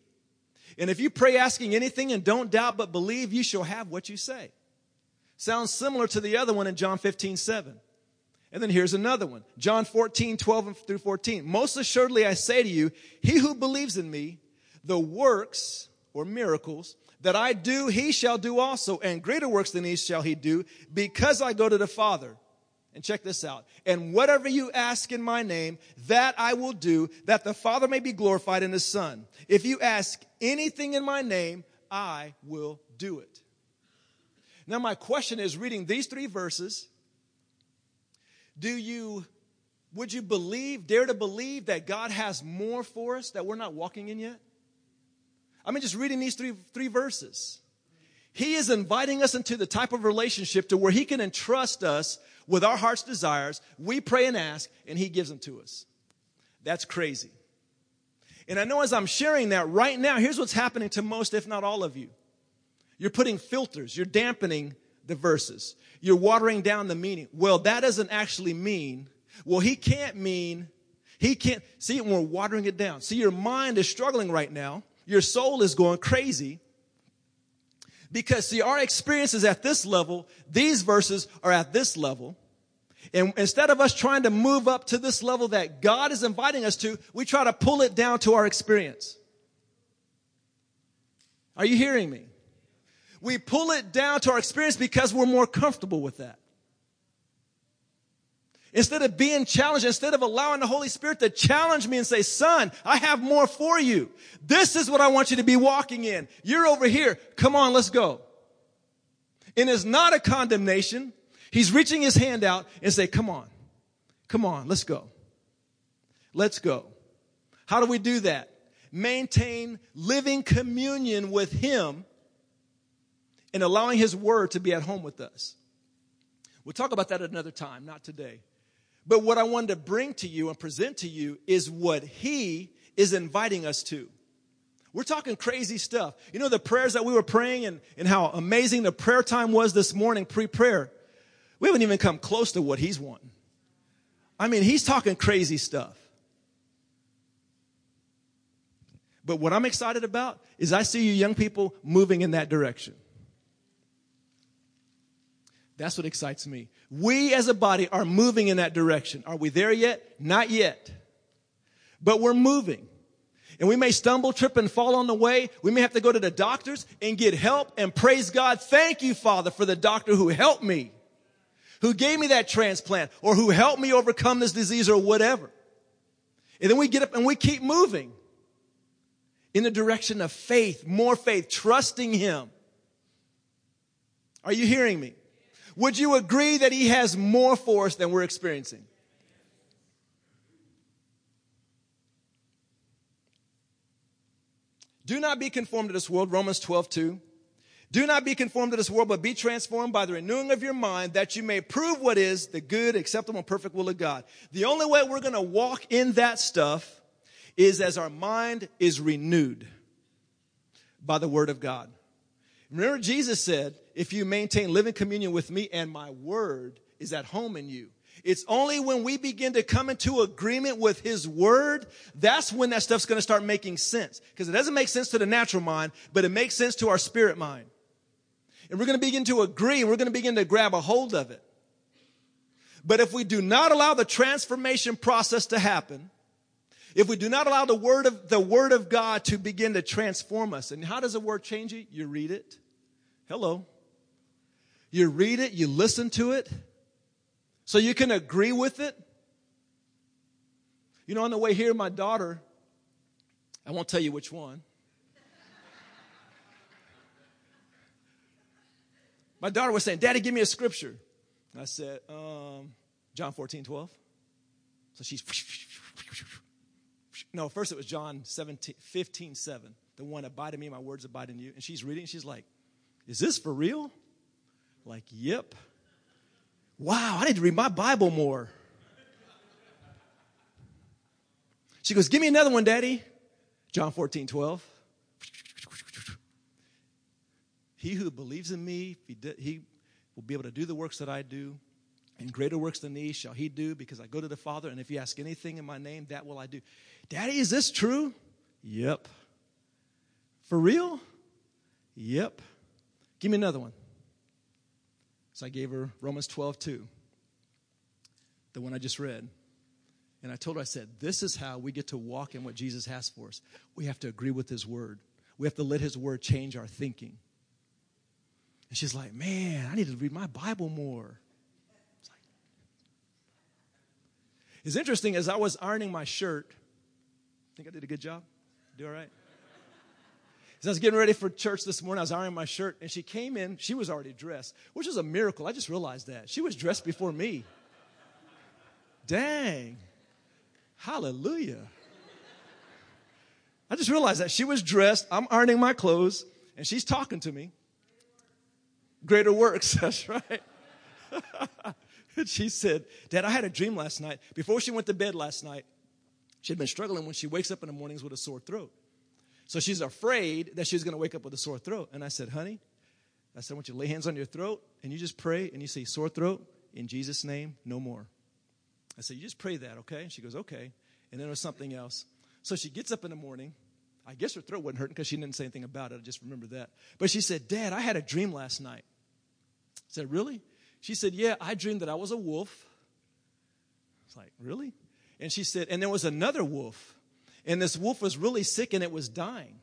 [0.77, 4.09] and if you pray asking anything and don't doubt but believe, you shall have what
[4.09, 4.51] you say.
[5.37, 7.77] Sounds similar to the other one in John 15, 7.
[8.55, 9.45] And then here's another one.
[9.59, 11.45] John 14, 12 through 14.
[11.45, 14.39] Most assuredly I say to you, he who believes in me,
[14.85, 19.83] the works or miracles that I do, he shall do also, and greater works than
[19.83, 22.37] these shall he do, because I go to the Father.
[22.95, 23.65] And check this out.
[23.87, 27.99] And whatever you ask in my name, that I will do, that the Father may
[27.99, 29.27] be glorified in the Son.
[29.49, 33.41] If you ask anything in my name, I will do it.
[34.69, 36.87] Now, my question is reading these three verses,
[38.59, 39.25] do you,
[39.93, 43.75] would you believe, dare to believe that God has more for us that we're not
[43.75, 44.41] walking in yet?
[45.65, 47.61] I mean, just reading these three, three verses.
[48.33, 52.19] He is inviting us into the type of relationship to where He can entrust us
[52.47, 53.61] with our heart's desires.
[53.79, 55.87] We pray and ask, and He gives them to us.
[56.65, 57.31] That's crazy.
[58.49, 61.47] And I know as I'm sharing that right now, here's what's happening to most, if
[61.47, 62.11] not all of you.
[62.99, 64.75] You're putting filters, you're dampening
[65.07, 67.29] the verses, you're watering down the meaning.
[67.33, 69.09] Well, that doesn't actually mean,
[69.45, 70.69] well, he can't mean,
[71.19, 73.01] he can't, see, we're watering it down.
[73.01, 76.61] See, your mind is struggling right now, your soul is going crazy.
[78.13, 82.39] Because, see, our experiences at this level, these verses are at this level.
[83.13, 86.65] And instead of us trying to move up to this level that God is inviting
[86.65, 89.17] us to, we try to pull it down to our experience.
[91.57, 92.27] Are you hearing me?
[93.25, 96.39] We pull it down to our experience because we're more comfortable with that.
[98.75, 102.21] Instead of being challenged, instead of allowing the Holy Spirit to challenge me and say,
[102.21, 104.11] son, I have more for you.
[104.47, 106.29] This is what I want you to be walking in.
[106.43, 107.15] You're over here.
[107.37, 108.21] Come on, let's go.
[109.57, 111.15] And it's not a condemnation.
[111.51, 113.47] He's reaching his hand out and say, come on,
[114.29, 115.05] come on, let's go.
[116.35, 116.85] Let's go.
[117.65, 118.51] How do we do that?
[118.93, 122.05] Maintain living communion with him
[123.55, 125.55] and allowing His Word to be at home with us.
[126.65, 128.41] We'll talk about that at another time, not today.
[129.07, 132.73] But what I wanted to bring to you and present to you is what He
[132.97, 134.09] is inviting us to.
[134.93, 136.15] We're talking crazy stuff.
[136.33, 139.53] You know, the prayers that we were praying and, and how amazing the prayer time
[139.53, 140.91] was this morning, pre prayer.
[141.61, 143.31] We haven't even come close to what He's wanting.
[144.39, 145.97] I mean, He's talking crazy stuff.
[149.25, 152.95] But what I'm excited about is I see you young people moving in that direction.
[155.77, 156.69] That's what excites me.
[156.91, 159.25] We as a body are moving in that direction.
[159.27, 160.03] Are we there yet?
[160.21, 160.91] Not yet.
[162.01, 162.87] But we're moving.
[163.59, 165.51] And we may stumble, trip, and fall on the way.
[165.63, 168.61] We may have to go to the doctors and get help and praise God.
[168.61, 170.93] Thank you, Father, for the doctor who helped me,
[171.81, 175.51] who gave me that transplant, or who helped me overcome this disease or whatever.
[176.61, 178.13] And then we get up and we keep moving
[179.53, 182.51] in the direction of faith, more faith, trusting Him.
[184.45, 185.15] Are you hearing me?
[185.77, 188.85] Would you agree that he has more for us than we're experiencing?
[195.07, 197.21] Do not be conformed to this world, Romans 12, 2.
[197.93, 200.75] Do not be conformed to this world, but be transformed by the renewing of your
[200.75, 204.25] mind that you may prove what is the good, acceptable, and perfect will of God.
[204.51, 207.01] The only way we're going to walk in that stuff
[207.57, 209.67] is as our mind is renewed
[211.05, 211.93] by the word of God.
[212.71, 217.25] Remember, Jesus said, if you maintain living communion with me and my word is at
[217.27, 217.89] home in you.
[218.23, 222.83] It's only when we begin to come into agreement with his word, that's when that
[222.83, 224.21] stuff's going to start making sense.
[224.31, 226.99] Because it doesn't make sense to the natural mind, but it makes sense to our
[226.99, 227.67] spirit mind.
[228.71, 230.81] And we're going to begin to agree and we're going to begin to grab a
[230.81, 231.43] hold of it.
[232.85, 236.11] But if we do not allow the transformation process to happen,
[236.95, 239.83] if we do not allow the word of, the word of God to begin to
[239.83, 241.87] transform us, and how does the word change you?
[241.91, 242.57] You read it.
[243.29, 243.67] Hello.
[244.95, 246.49] You read it, you listen to it,
[247.65, 248.97] so you can agree with it.
[251.05, 252.41] You know, on the way here, my daughter,
[253.67, 254.63] I won't tell you which one.
[259.41, 260.95] My daughter was saying, Daddy, give me a scripture.
[261.59, 262.71] I said, um,
[263.17, 263.91] John 14, 12.
[264.95, 265.25] So she's,
[267.33, 269.75] no, first it was John 17, 15, 7.
[269.97, 271.51] The one, abide in me, my words abide in you.
[271.53, 272.45] And she's reading, she's like,
[273.09, 273.91] Is this for real?
[274.87, 275.55] Like, yep.
[276.79, 278.49] Wow, I need to read my Bible more.
[281.83, 283.03] She goes, Give me another one, Daddy.
[283.73, 284.65] John 14, 12.
[287.77, 289.61] He who believes in me, he, he
[290.17, 291.59] will be able to do the works that I do.
[292.19, 294.69] And greater works than these shall he do because I go to the Father.
[294.71, 296.61] And if you ask anything in my name, that will I do.
[297.09, 298.15] Daddy, is this true?
[298.63, 299.09] Yep.
[300.45, 301.01] For real?
[301.97, 302.41] Yep.
[303.19, 303.73] Give me another one.
[305.35, 306.89] So I gave her Romans 12, 2,
[308.53, 309.29] the one I just read.
[310.23, 312.55] And I told her, I said, this is how we get to walk in what
[312.55, 313.43] Jesus has for us.
[313.77, 315.01] We have to agree with his word.
[315.37, 317.19] We have to let his word change our thinking.
[318.71, 321.21] And she's like, man, I need to read my Bible more.
[322.01, 322.11] It's,
[324.65, 326.51] it's interesting, as I was ironing my shirt,
[327.57, 328.23] think I did a good job?
[328.77, 329.11] Do all right?
[330.65, 332.91] As I was getting ready for church this morning, I was ironing my shirt, and
[332.91, 333.59] she came in.
[333.59, 335.47] She was already dressed, which is a miracle.
[335.47, 336.31] I just realized that.
[336.31, 337.45] She was dressed before me.
[339.07, 339.77] Dang.
[340.79, 341.69] Hallelujah.
[343.69, 344.31] I just realized that.
[344.31, 345.07] She was dressed.
[345.11, 346.25] I'm ironing my clothes,
[346.57, 347.51] and she's talking to me
[349.05, 349.73] greater works.
[349.83, 350.43] That's right.
[352.25, 354.19] she said, Dad, I had a dream last night.
[354.33, 355.67] Before she went to bed last night,
[356.41, 358.73] she had been struggling when she wakes up in the mornings with a sore throat.
[359.47, 361.91] So she's afraid that she's going to wake up with a sore throat.
[361.93, 362.61] And I said, honey,
[363.37, 365.51] I said, I want you to lay hands on your throat and you just pray
[365.53, 368.07] and you say, sore throat, in Jesus' name, no more.
[368.99, 370.03] I said, you just pray that, okay?
[370.03, 370.73] And She goes, okay.
[371.11, 372.05] And then there was something else.
[372.43, 373.55] So she gets up in the morning.
[374.07, 375.97] I guess her throat wasn't hurting because she didn't say anything about it.
[375.97, 376.71] I just remember that.
[376.99, 378.85] But she said, Dad, I had a dream last night
[379.77, 380.41] I said, Really?
[380.81, 382.67] She said, Yeah, I dreamed that I was a wolf.
[384.07, 384.73] It's like, Really?
[385.21, 386.95] And she said, And there was another wolf.
[387.47, 389.61] And this wolf was really sick and it was dying.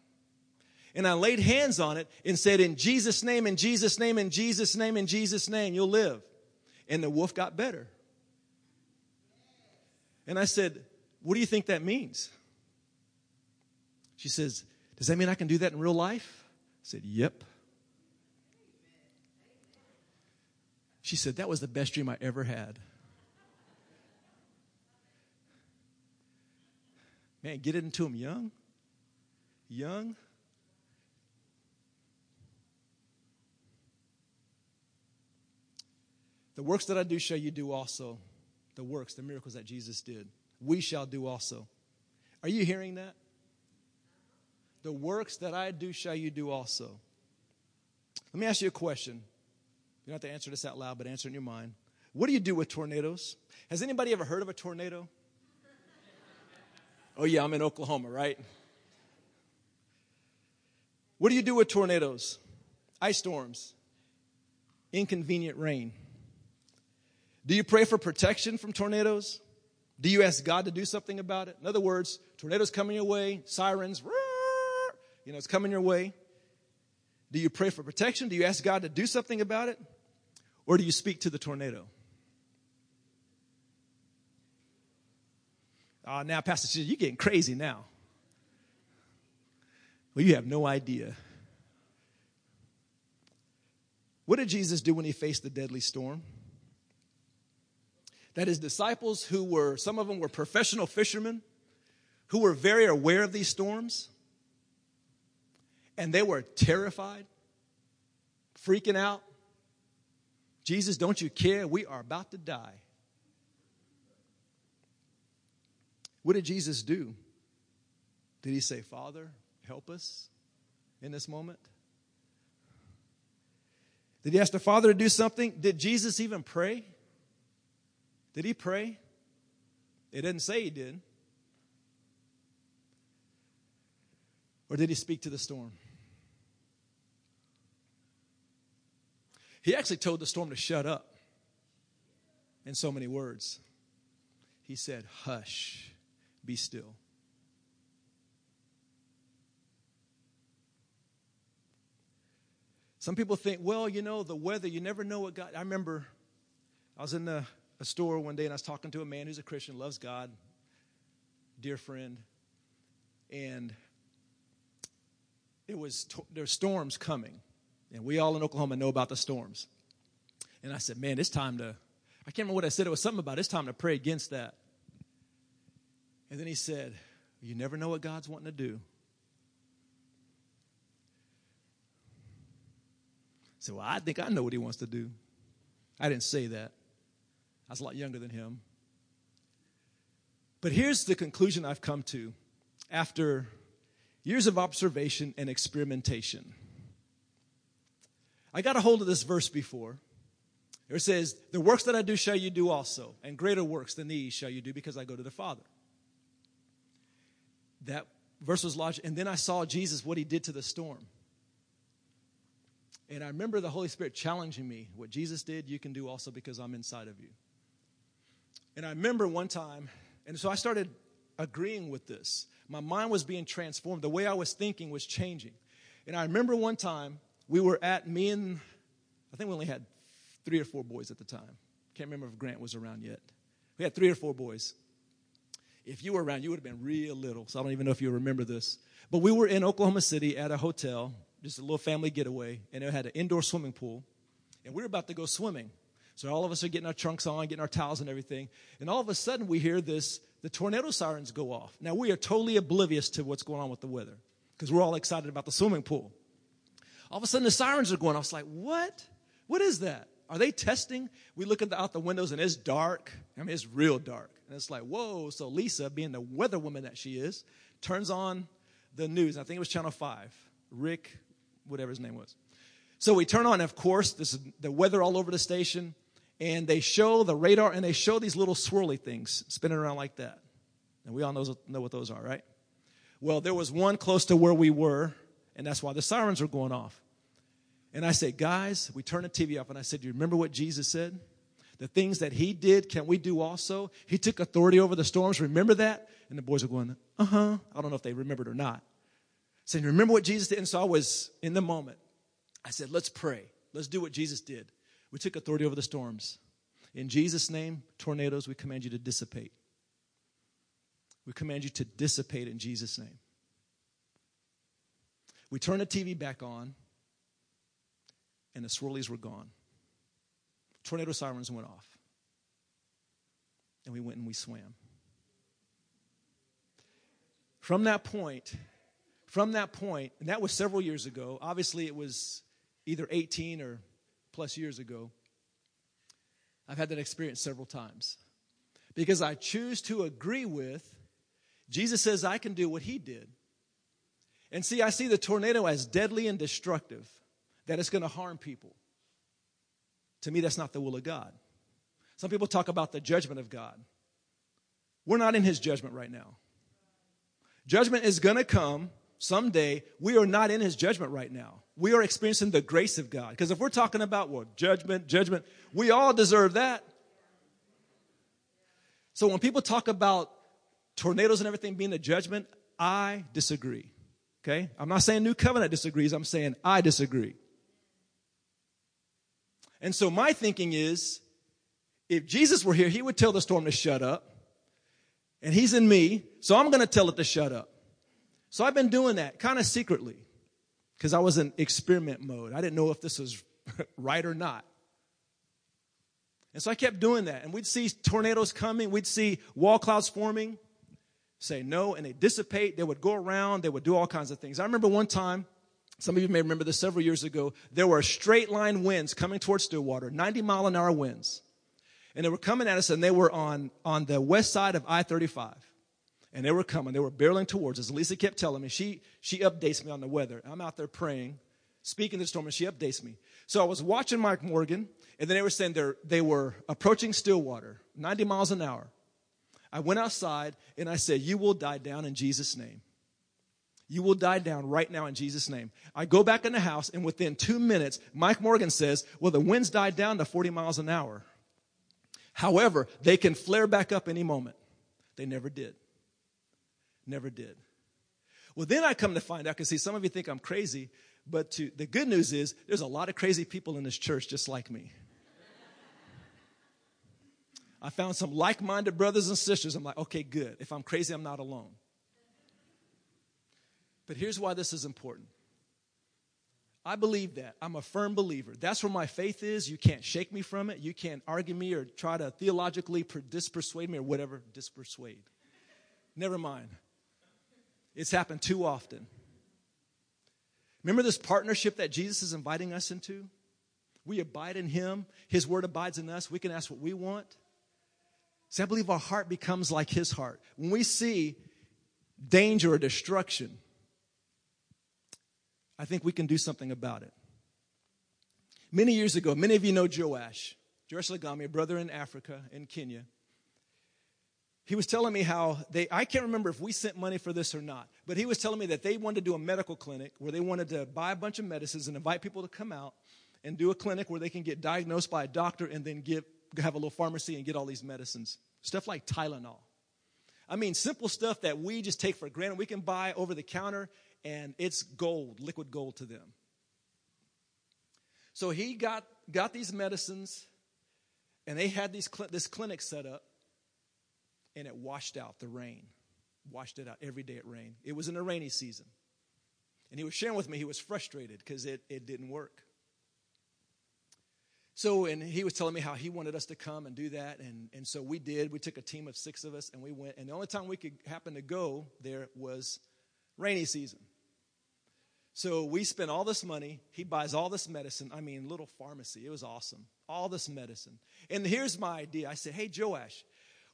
[0.94, 4.30] And I laid hands on it and said, In Jesus' name, in Jesus' name, in
[4.30, 6.22] Jesus' name, in Jesus' name, you'll live.
[6.90, 7.88] And the wolf got better.
[10.28, 10.84] And I said,
[11.22, 12.30] What do you think that means?
[14.18, 14.66] She says,
[14.98, 16.44] Does that mean I can do that in real life?
[16.46, 17.44] I said, Yep.
[21.02, 22.80] She said, That was the best dream I ever had.
[27.44, 28.52] Man, get it into them young.
[29.68, 30.16] Young.
[36.56, 38.20] The works that I do shall you do also.
[38.76, 40.28] The works, the miracles that Jesus did.
[40.60, 41.68] We shall do also.
[42.44, 43.16] Are you hearing that?
[44.84, 47.00] The works that I do shall you do also.
[48.34, 49.24] Let me ask you a question.
[50.06, 51.74] You don't have to answer this out loud, but answer in your mind.
[52.14, 53.38] What do you do with tornadoes?
[53.70, 55.08] Has anybody ever heard of a tornado?
[57.18, 58.40] Oh, yeah, I'm in Oklahoma, right?
[61.18, 62.40] What do you do with tornadoes?
[63.02, 63.74] Ice storms,
[64.92, 65.92] inconvenient rain.
[67.46, 69.40] Do you pray for protection from tornadoes?
[70.00, 71.58] Do you ask God to do something about it?
[71.62, 74.02] In other words, tornadoes coming your way, sirens,
[75.26, 76.14] you know, it's coming your way.
[77.32, 78.28] Do you pray for protection?
[78.28, 79.80] Do you ask God to do something about it?
[80.66, 81.86] Or do you speak to the tornado?
[86.06, 87.86] Oh, now, Pastor, you're getting crazy now.
[90.16, 91.16] Well, you have no idea.
[94.26, 96.24] What did Jesus do when he faced the deadly storm?
[98.36, 101.42] That his disciples, who were, some of them were professional fishermen,
[102.28, 104.10] who were very aware of these storms,
[105.98, 107.26] and they were terrified,
[108.66, 109.22] freaking out.
[110.64, 111.68] Jesus, don't you care?
[111.68, 112.81] We are about to die.
[116.24, 117.16] What did Jesus do?
[118.42, 119.32] Did he say, Father,
[119.68, 120.30] help us
[121.02, 121.60] in this moment?
[124.24, 125.54] Did he ask the Father to do something?
[125.60, 126.86] Did Jesus even pray?
[128.34, 129.00] Did he pray?
[130.12, 131.02] It didn't say he did.
[134.70, 135.72] Or did he speak to the storm?
[139.62, 141.18] He actually told the storm to shut up
[142.66, 143.60] in so many words.
[144.64, 145.91] He said, Hush,
[146.46, 146.96] be still.
[153.00, 155.50] Some people think, well, you know, the weather, you never know what God.
[155.56, 156.06] I remember
[156.98, 157.48] I was in a,
[157.80, 159.98] a store one day and I was talking to a man who's a Christian, loves
[159.98, 160.30] God,
[161.60, 162.18] dear friend,
[163.32, 163.74] and
[165.68, 167.40] it was there's storms coming,
[167.92, 169.66] and we all in Oklahoma know about the storms.
[170.62, 171.76] And I said, man, it's time to.
[172.28, 172.86] I can't remember what I said.
[172.86, 174.54] It was something about it's time to pray against that.
[176.32, 176.94] And then he said,
[177.42, 178.80] you never know what God's wanting to do.
[183.46, 185.10] I said, Well, I think I know what he wants to do.
[186.00, 186.72] I didn't say that.
[187.70, 188.62] I was a lot younger than him.
[190.62, 192.34] But here's the conclusion I've come to
[192.92, 193.48] after
[194.24, 196.54] years of observation and experimentation.
[198.54, 199.98] I got a hold of this verse before.
[200.90, 204.08] It says, The works that I do shall you do also, and greater works than
[204.08, 205.62] these shall you do because I go to the Father.
[207.86, 208.08] That
[208.42, 211.06] verse was lodged, and then I saw Jesus, what he did to the storm.
[213.10, 216.32] And I remember the Holy Spirit challenging me what Jesus did, you can do also
[216.32, 217.28] because I'm inside of you.
[218.78, 219.90] And I remember one time,
[220.26, 220.90] and so I started
[221.38, 222.48] agreeing with this.
[222.70, 224.02] My mind was being transformed.
[224.02, 225.52] The way I was thinking was changing.
[226.08, 227.20] And I remember one time
[227.50, 228.60] we were at me and
[229.34, 229.86] I think we only had
[230.46, 231.58] three or four boys at the time.
[231.96, 233.20] Can't remember if Grant was around yet.
[233.78, 234.74] We had three or four boys.
[235.86, 237.48] If you were around, you would have been real little.
[237.48, 238.78] So I don't even know if you remember this.
[239.10, 241.14] But we were in Oklahoma City at a hotel
[241.44, 244.04] just a little family getaway, and it had an indoor swimming pool.
[244.64, 245.72] And we were about to go swimming.
[246.16, 248.48] So all of us are getting our trunks on, getting our towels and everything.
[248.80, 251.76] And all of a sudden, we hear this the tornado sirens go off.
[251.82, 254.18] Now, we are totally oblivious to what's going on with the weather
[254.58, 256.12] because we're all excited about the swimming pool.
[257.10, 258.16] All of a sudden, the sirens are going.
[258.16, 259.04] I was like, what?
[259.48, 260.08] What is that?
[260.30, 261.10] Are they testing?
[261.36, 263.12] We look out the windows and it's dark.
[263.38, 264.32] I mean, it's real dark.
[264.52, 265.30] And it's like, whoa.
[265.30, 267.46] So Lisa, being the weather woman that she is,
[267.80, 268.50] turns on
[268.98, 269.38] the news.
[269.38, 270.36] I think it was Channel 5.
[270.72, 271.18] Rick
[271.68, 272.36] whatever his name was.
[273.00, 275.96] So we turn on, of course, this is the weather all over the station,
[276.42, 280.18] and they show the radar and they show these little swirly things spinning around like
[280.18, 280.40] that.
[281.06, 282.44] And we all know, know what those are, right?
[283.22, 285.14] Well, there was one close to where we were,
[285.56, 287.02] and that's why the sirens were going off.
[287.94, 290.36] And I said, guys, we turned the TV off, and I said, Do you remember
[290.36, 291.18] what Jesus said?
[291.82, 293.92] The things that he did, can we do also?
[294.06, 295.42] He took authority over the storms.
[295.42, 296.08] Remember that?
[296.30, 297.58] And the boys are going, Uh huh.
[297.76, 298.82] I don't know if they remembered or not
[299.72, 300.58] saying, Remember what Jesus did?
[300.58, 301.98] And so I was in the moment.
[302.64, 303.46] I said, Let's pray.
[303.74, 304.72] Let's do what Jesus did.
[305.12, 306.38] We took authority over the storms.
[306.94, 309.54] In Jesus' name, tornadoes, we command you to dissipate.
[311.26, 313.20] We command you to dissipate in Jesus' name.
[315.50, 316.76] We turned the TV back on,
[318.56, 319.50] and the swirlies were gone.
[320.84, 321.88] Tornado sirens went off.
[323.86, 324.76] And we went and we swam.
[327.60, 328.54] From that point,
[329.26, 332.42] from that point, and that was several years ago, obviously it was
[332.86, 333.80] either 18 or
[334.34, 335.12] plus years ago,
[336.68, 338.18] I've had that experience several times.
[338.94, 340.88] Because I choose to agree with,
[341.70, 343.30] Jesus says I can do what he did.
[344.52, 347.08] And see, I see the tornado as deadly and destructive,
[347.68, 348.76] that it's going to harm people.
[350.22, 351.32] To me, that's not the will of God.
[352.18, 353.76] Some people talk about the judgment of God.
[355.06, 356.38] We're not in his judgment right now.
[357.66, 361.62] Judgment is going to come someday we are not in his judgment right now.
[361.76, 363.32] We are experiencing the grace of God.
[363.32, 366.84] Because if we're talking about, well, judgment, judgment, we all deserve that.
[369.14, 370.32] So when people talk about
[370.96, 372.48] tornadoes and everything being a judgment,
[372.80, 373.92] I disagree.
[374.44, 374.70] Okay?
[374.80, 377.36] I'm not saying New Covenant disagrees, I'm saying I disagree.
[379.82, 381.20] And so my thinking is
[382.08, 384.28] if Jesus were here, he would tell the storm to shut up.
[385.42, 387.70] And he's in me, so I'm going to tell it to shut up.
[388.50, 390.18] So I've been doing that kind of secretly
[390.98, 392.54] because I was in experiment mode.
[392.54, 393.42] I didn't know if this was
[393.98, 394.66] right or not.
[396.54, 397.44] And so I kept doing that.
[397.44, 400.58] And we'd see tornadoes coming, we'd see wall clouds forming,
[401.40, 402.78] say no, and they dissipate.
[402.78, 404.60] They would go around, they would do all kinds of things.
[404.60, 405.46] I remember one time
[406.02, 407.54] Some of you may remember this several years ago.
[407.72, 411.44] There were straight line winds coming towards Stillwater, 90 mile an hour winds.
[412.16, 414.84] And they were coming at us, and they were on, on the west side of
[414.88, 415.54] I 35.
[416.34, 417.92] And they were coming, they were barreling towards us.
[417.92, 420.42] Lisa kept telling me, she, she updates me on the weather.
[420.44, 421.38] I'm out there praying,
[421.84, 423.20] speaking to the storm, and she updates me.
[423.46, 424.90] So I was watching Mike Morgan,
[425.20, 428.88] and then they were saying they they were approaching Stillwater, 90 miles an hour.
[429.72, 432.82] I went outside, and I said, You will die down in Jesus' name.
[433.92, 435.70] You will die down right now in Jesus' name.
[435.94, 439.42] I go back in the house, and within two minutes, Mike Morgan says, Well, the
[439.42, 441.26] winds died down to 40 miles an hour.
[442.32, 444.56] However, they can flare back up any moment.
[445.18, 445.76] They never did.
[447.06, 447.58] Never did.
[448.56, 450.90] Well, then I come to find out, because see, some of you think I'm crazy,
[451.28, 454.30] but to, the good news is there's a lot of crazy people in this church
[454.30, 454.94] just like me.
[457.82, 459.76] I found some like minded brothers and sisters.
[459.76, 460.56] I'm like, okay, good.
[460.62, 461.72] If I'm crazy, I'm not alone.
[464.12, 465.30] But here's why this is important.
[466.84, 467.56] I believe that.
[467.62, 468.52] I'm a firm believer.
[468.60, 469.72] That's where my faith is.
[469.72, 470.80] You can't shake me from it.
[470.80, 474.42] You can't argue me or try to theologically dispersuade me or whatever.
[474.54, 475.22] Dispersuade.
[476.18, 476.68] Never mind.
[477.96, 479.08] It's happened too often.
[480.84, 483.30] Remember this partnership that Jesus is inviting us into?
[484.06, 486.30] We abide in Him, His Word abides in us.
[486.30, 487.28] We can ask what we want.
[488.50, 490.42] See, I believe our heart becomes like His heart.
[490.58, 491.38] When we see
[492.28, 493.58] danger or destruction,
[495.82, 497.12] I think we can do something about it.
[498.72, 500.56] Many years ago, many of you know Joash,
[500.92, 503.06] Joash Lagami, a brother in Africa, in Kenya.
[504.64, 507.56] He was telling me how they, I can't remember if we sent money for this
[507.56, 510.14] or not, but he was telling me that they wanted to do a medical clinic
[510.20, 512.94] where they wanted to buy a bunch of medicines and invite people to come out
[513.44, 516.26] and do a clinic where they can get diagnosed by a doctor and then give,
[516.62, 518.38] have a little pharmacy and get all these medicines.
[518.62, 519.58] Stuff like Tylenol.
[520.48, 522.60] I mean, simple stuff that we just take for granted.
[522.60, 523.90] We can buy over the counter
[524.24, 526.34] and it's gold, liquid gold to them.
[528.34, 530.46] So he got, got these medicines,
[531.48, 533.24] and they had these, this clinic set up,
[534.56, 535.88] and it washed out the rain.
[536.50, 537.76] Washed it out every day it rained.
[537.84, 538.86] It was in a rainy season.
[539.92, 542.64] And he was sharing with me he was frustrated because it, it didn't work.
[544.74, 547.40] So, and he was telling me how he wanted us to come and do that.
[547.40, 548.52] And, and so we did.
[548.52, 550.16] We took a team of six of us and we went.
[550.18, 552.80] And the only time we could happen to go there was
[553.38, 554.00] rainy season.
[555.34, 556.82] So we spent all this money.
[556.92, 558.12] He buys all this medicine.
[558.14, 559.26] I mean, little pharmacy.
[559.26, 559.86] It was awesome.
[560.10, 561.00] All this medicine.
[561.30, 562.30] And here's my idea.
[562.30, 563.24] I said, hey, Joash,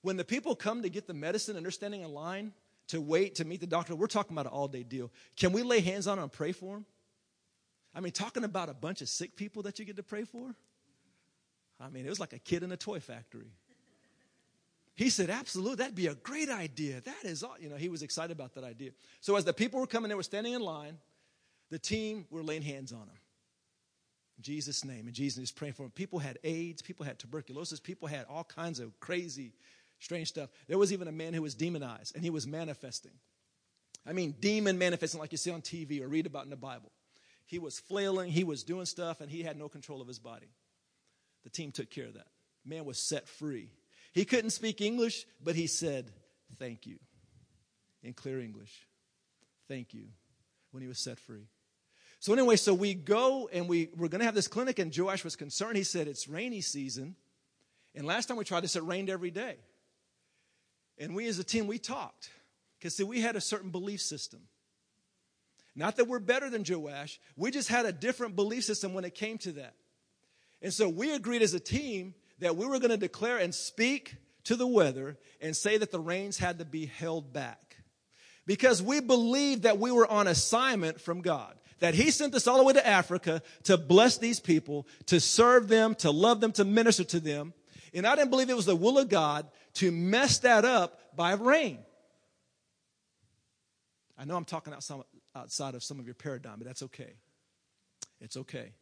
[0.01, 2.53] when the people come to get the medicine and they're standing in line
[2.89, 5.11] to wait to meet the doctor, we're talking about an all day deal.
[5.35, 6.85] Can we lay hands on them and pray for them?
[7.95, 10.55] I mean, talking about a bunch of sick people that you get to pray for?
[11.79, 13.51] I mean, it was like a kid in a toy factory.
[14.95, 17.01] He said, Absolutely, that'd be a great idea.
[17.01, 17.55] That is all.
[17.59, 18.91] You know, he was excited about that idea.
[19.21, 20.97] So as the people were coming, they were standing in line.
[21.69, 23.19] The team were laying hands on him.
[24.37, 25.07] In Jesus' name.
[25.07, 25.91] And Jesus is praying for him.
[25.91, 29.53] People had AIDS, people had tuberculosis, people had all kinds of crazy,
[29.99, 30.49] strange stuff.
[30.67, 33.13] There was even a man who was demonized and he was manifesting.
[34.05, 36.91] I mean, demon manifesting like you see on TV or read about in the Bible.
[37.45, 40.49] He was flailing, he was doing stuff, and he had no control of his body.
[41.43, 42.27] The team took care of that.
[42.65, 43.69] Man was set free.
[44.13, 46.11] He couldn't speak English, but he said,
[46.59, 46.97] Thank you
[48.03, 48.87] in clear English.
[49.67, 50.07] Thank you
[50.71, 51.47] when he was set free.
[52.27, 55.23] So anyway, so we go and we we're going to have this clinic, and Joash
[55.23, 55.77] was concerned.
[55.77, 57.15] He said it's rainy season,
[57.95, 59.55] and last time we tried this, it rained every day.
[60.97, 62.29] And we as a team, we talked
[62.77, 64.41] because see, we had a certain belief system.
[65.73, 69.15] Not that we're better than Joash, we just had a different belief system when it
[69.15, 69.75] came to that.
[70.61, 74.15] And so we agreed as a team that we were going to declare and speak
[74.43, 77.77] to the weather and say that the rains had to be held back.
[78.45, 82.57] Because we believed that we were on assignment from God that he sent us all
[82.57, 86.65] the way to Africa to bless these people, to serve them, to love them, to
[86.65, 87.53] minister to them.
[87.93, 91.33] And I didn't believe it was the will of God to mess that up by
[91.33, 91.79] rain.
[94.17, 94.73] I know I'm talking
[95.35, 97.13] outside of some of your paradigm, but that's okay.
[98.19, 98.73] It's okay.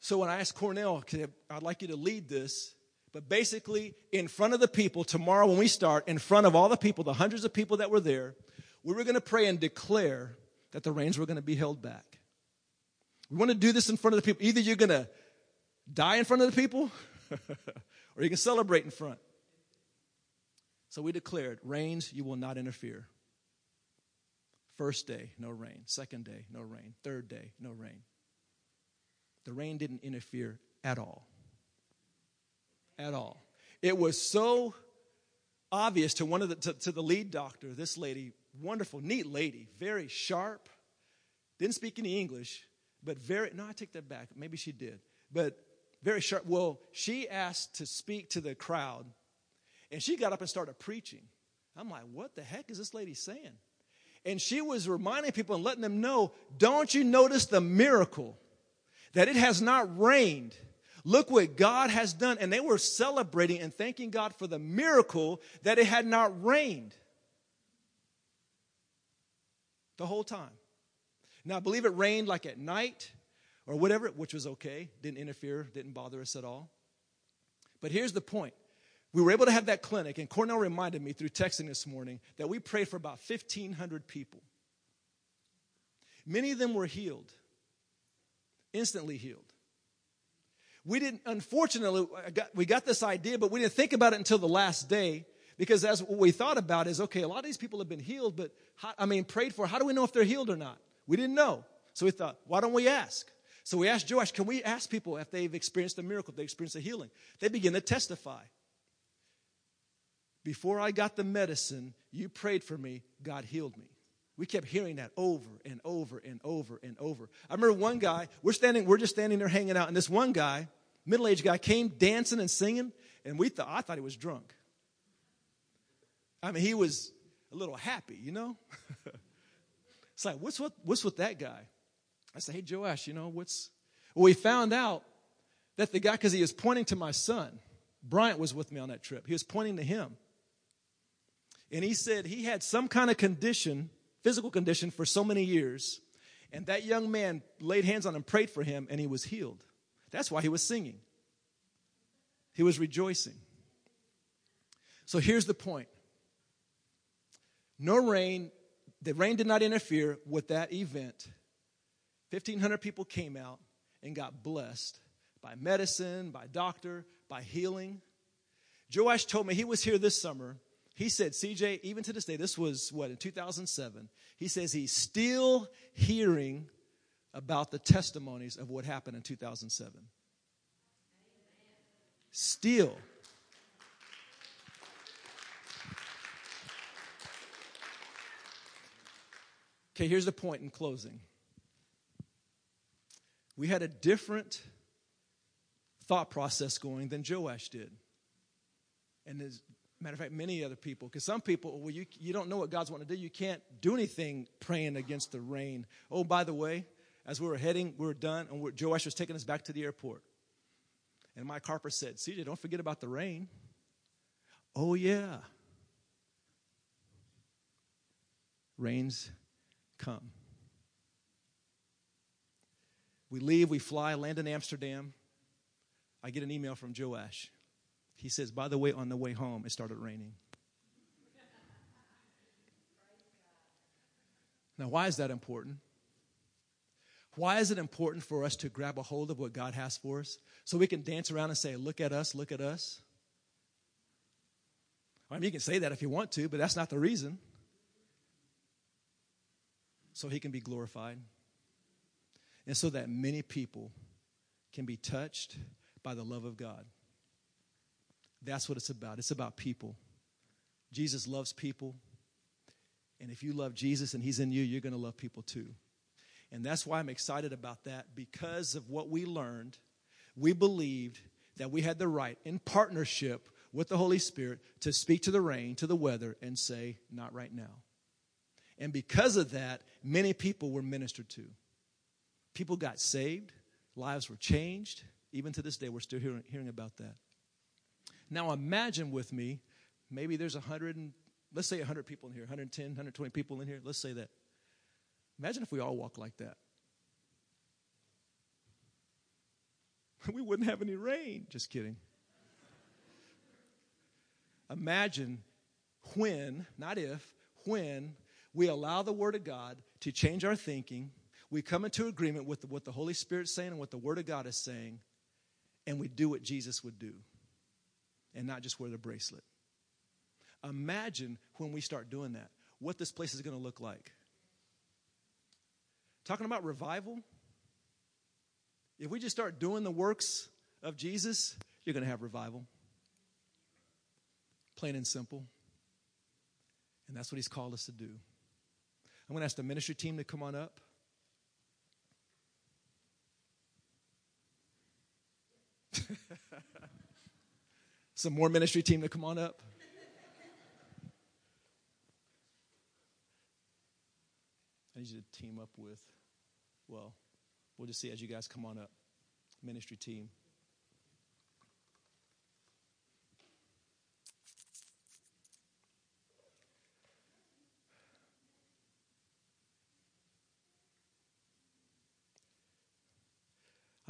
[0.00, 1.04] So when I asked Cornell,
[1.50, 2.74] I'd like you to lead this,
[3.12, 6.70] but basically, in front of the people, tomorrow when we start, in front of all
[6.70, 8.34] the people, the hundreds of people that were there,
[8.82, 10.38] we were going to pray and declare
[10.72, 12.18] that the rains were going to be held back.
[13.30, 14.46] We want to do this in front of the people.
[14.46, 15.08] Either you're going to
[15.92, 16.90] die in front of the people
[18.16, 19.18] or you can celebrate in front.
[20.90, 23.06] So we declared, rains, you will not interfere.
[24.76, 25.82] First day, no rain.
[25.86, 26.94] Second day, no rain.
[27.04, 28.02] Third day, no rain.
[29.44, 31.26] The rain didn't interfere at all.
[32.98, 33.42] At all.
[33.80, 34.74] It was so
[35.70, 39.68] obvious to one of the to, to the lead doctor, this lady wonderful, neat lady,
[39.78, 40.68] very sharp,
[41.58, 42.64] didn't speak any English,
[43.02, 44.28] but very, no, I take that back.
[44.36, 45.00] Maybe she did.
[45.32, 45.58] But
[46.02, 46.44] very sharp.
[46.46, 49.06] Well, she asked to speak to the crowd,
[49.90, 51.22] and she got up and started preaching.
[51.76, 53.52] I'm like, what the heck is this lady saying?
[54.24, 58.38] And she was reminding people and letting them know, don't you notice the miracle
[59.14, 60.54] that it has not rained?
[61.04, 62.38] Look what God has done.
[62.40, 66.94] And they were celebrating and thanking God for the miracle that it had not rained
[70.02, 70.50] the whole time.
[71.44, 73.12] Now, I believe it rained like at night
[73.68, 76.72] or whatever, which was okay, didn't interfere, didn't bother us at all.
[77.80, 78.52] But here's the point.
[79.12, 82.18] We were able to have that clinic, and Cornell reminded me through texting this morning
[82.36, 84.42] that we prayed for about 1,500 people.
[86.26, 87.30] Many of them were healed,
[88.72, 89.52] instantly healed.
[90.84, 92.08] We didn't, unfortunately,
[92.56, 95.26] we got this idea, but we didn't think about it until the last day
[95.62, 98.00] because as what we thought about is okay, a lot of these people have been
[98.00, 99.64] healed, but how, I mean, prayed for.
[99.64, 100.76] How do we know if they're healed or not?
[101.06, 101.64] We didn't know.
[101.92, 103.28] So we thought, why don't we ask?
[103.62, 106.42] So we asked Joash, can we ask people if they've experienced a miracle, if they
[106.42, 107.10] experienced a healing?
[107.38, 108.40] They begin to testify.
[110.42, 113.86] Before I got the medicine, you prayed for me, God healed me.
[114.36, 117.30] We kept hearing that over and over and over and over.
[117.48, 120.32] I remember one guy, we're standing, we're just standing there hanging out, and this one
[120.32, 120.66] guy,
[121.06, 122.90] middle-aged guy, came dancing and singing,
[123.24, 124.56] and we thought I thought he was drunk.
[126.42, 127.12] I mean, he was
[127.52, 128.56] a little happy, you know?
[130.14, 131.60] it's like, what's what what's with that guy?
[132.34, 133.70] I said, Hey Joash, you know, what's
[134.14, 135.02] well, we found out
[135.76, 137.58] that the guy, because he was pointing to my son,
[138.02, 139.26] Bryant was with me on that trip.
[139.26, 140.16] He was pointing to him.
[141.70, 143.88] And he said he had some kind of condition,
[144.22, 146.00] physical condition, for so many years.
[146.52, 149.64] And that young man laid hands on him, prayed for him, and he was healed.
[150.10, 150.98] That's why he was singing.
[152.52, 153.36] He was rejoicing.
[155.06, 155.88] So here's the point
[157.82, 158.50] no rain,
[159.02, 161.28] the rain did not interfere with that event.
[162.30, 163.60] 1,500 people came out
[164.02, 165.00] and got blessed
[165.42, 168.00] by medicine, by doctor, by healing.
[168.94, 170.58] Joash told me he was here this summer
[170.94, 174.08] he said, CJ, even to this day, this was what, in 2007,
[174.38, 176.68] he says he's still hearing
[177.32, 179.92] about the testimonies of what happened in 2007.
[182.30, 182.96] Still.
[190.02, 191.20] Okay, here's the point in closing.
[193.56, 194.60] We had a different
[196.08, 197.92] thought process going than Joash did.
[199.26, 199.62] And as
[200.00, 202.56] a Matter of fact, many other people, because some people, well, you, you don't know
[202.56, 203.20] what God's wanting to do.
[203.20, 205.86] You can't do anything praying against the rain.
[206.10, 206.84] Oh, by the way,
[207.24, 209.72] as we were heading, we were done, and we're, Joash was taking us back to
[209.72, 210.24] the airport.
[211.36, 213.46] And Mike Harper said, CJ, don't forget about the rain.
[214.74, 215.36] Oh, yeah.
[218.76, 219.30] Rains
[220.02, 220.30] come.
[223.30, 225.14] We leave, we fly, land in Amsterdam.
[226.22, 227.50] I get an email from Joash.
[228.16, 230.34] He says, by the way, on the way home, it started raining.
[234.78, 235.76] Now, why is that important?
[237.34, 240.20] Why is it important for us to grab a hold of what God has for
[240.20, 243.00] us so we can dance around and say, Look at us, look at us?
[245.30, 247.38] I mean, you can say that if you want to, but that's not the reason.
[250.12, 251.18] So he can be glorified.
[252.66, 253.90] And so that many people
[254.72, 255.56] can be touched
[256.02, 256.84] by the love of God.
[258.44, 259.18] That's what it's about.
[259.18, 259.96] It's about people.
[260.92, 261.94] Jesus loves people.
[263.20, 265.66] And if you love Jesus and He's in you, you're going to love people too.
[266.50, 269.78] And that's why I'm excited about that because of what we learned.
[270.36, 271.20] We believed
[271.56, 275.40] that we had the right, in partnership with the Holy Spirit, to speak to the
[275.40, 277.82] rain, to the weather, and say, Not right now.
[278.82, 281.44] And because of that, many people were ministered to.
[282.52, 283.52] People got saved,
[283.94, 285.04] lives were changed.
[285.30, 287.14] Even to this day, we're still hearing, hearing about that.
[288.28, 289.60] Now imagine with me,
[290.10, 291.12] maybe there's 100 and
[291.54, 293.80] let's say 100 people in here, 110, 120 people in here.
[293.84, 294.30] Let's say that.
[295.38, 296.56] Imagine if we all walk like that.
[300.34, 301.46] We wouldn't have any rain.
[301.48, 301.96] Just kidding.
[304.68, 305.44] Imagine
[306.16, 307.24] when, not if,
[307.64, 308.14] when
[308.54, 311.10] we allow the Word of God to change our thinking,
[311.50, 314.26] we come into agreement with what the Holy Spirit's saying and what the Word of
[314.26, 315.00] God is saying,
[315.86, 317.12] and we do what Jesus would do
[318.34, 319.44] and not just wear the bracelet.
[320.64, 324.12] Imagine when we start doing that, what this place is going to look like.
[326.24, 327.18] Talking about revival,
[328.98, 330.48] if we just start doing the works
[330.82, 332.64] of Jesus, you're going to have revival.
[334.76, 335.44] Plain and simple.
[337.08, 338.10] And that's what he's called us to do.
[339.32, 340.78] I'm going to ask the ministry team to come on up.
[348.14, 349.62] Some more ministry team to come on up.
[354.94, 356.02] I need you to team up with,
[356.86, 357.14] well,
[357.78, 358.90] we'll just see as you guys come on up.
[359.62, 360.28] Ministry team.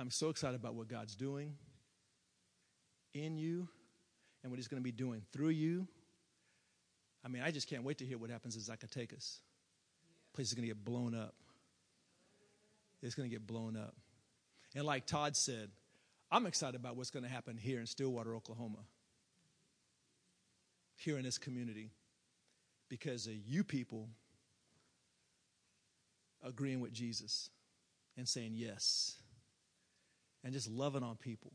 [0.03, 1.55] I'm so excited about what God's doing
[3.15, 3.69] in you
[4.43, 5.87] and what He's going to be doing through you.
[7.25, 9.37] I mean, I just can't wait to hear what happens in Zacatecas.
[10.35, 11.37] Place is going to get blown up.
[13.01, 13.95] It's going to get blown up.
[14.75, 15.71] And like Todd said,
[16.33, 18.81] I'm excited about what's going to happen here in Stillwater, Oklahoma,
[20.97, 21.93] here in this community,
[22.89, 24.09] because of you people
[26.43, 27.51] agreeing with Jesus
[28.17, 29.22] and saying yes
[30.45, 31.53] and just loving on people.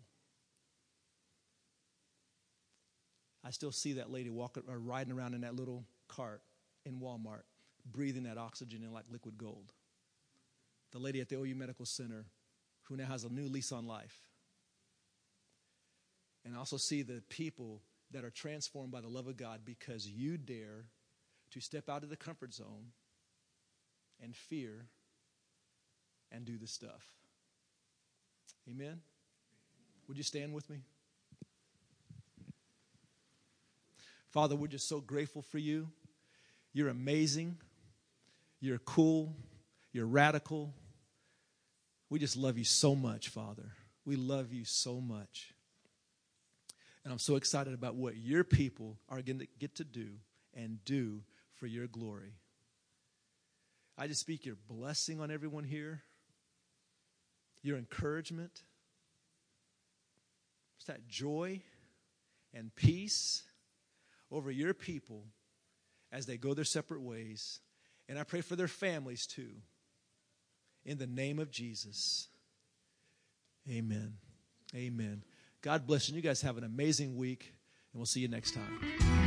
[3.44, 6.42] I still see that lady walking or riding around in that little cart
[6.86, 7.44] in Walmart,
[7.90, 9.72] breathing that oxygen in like liquid gold.
[10.92, 12.26] The lady at the OU Medical Center
[12.84, 14.16] who now has a new lease on life.
[16.46, 17.82] And I also see the people
[18.12, 20.86] that are transformed by the love of God because you dare
[21.52, 22.92] to step out of the comfort zone
[24.22, 24.86] and fear
[26.32, 27.17] and do the stuff.
[28.70, 29.00] Amen?
[30.08, 30.82] Would you stand with me?
[34.30, 35.90] Father, we're just so grateful for you.
[36.74, 37.58] You're amazing.
[38.60, 39.34] You're cool.
[39.92, 40.74] You're radical.
[42.10, 43.72] We just love you so much, Father.
[44.06, 45.54] We love you so much.
[47.04, 50.10] And I'm so excited about what your people are going to get to do
[50.54, 51.22] and do
[51.56, 52.34] for your glory.
[53.98, 56.04] I just speak your blessing on everyone here
[57.68, 58.64] your encouragement.
[60.78, 61.62] It's that joy
[62.54, 63.44] and peace
[64.32, 65.26] over your people
[66.12, 67.60] as they go their separate ways.
[68.10, 69.52] And I pray for their families too.
[70.86, 72.30] In the name of Jesus.
[73.70, 74.14] Amen.
[74.74, 75.24] Amen.
[75.62, 76.16] God bless you.
[76.16, 77.54] You guys have an amazing week,
[77.92, 79.27] and we'll see you next time.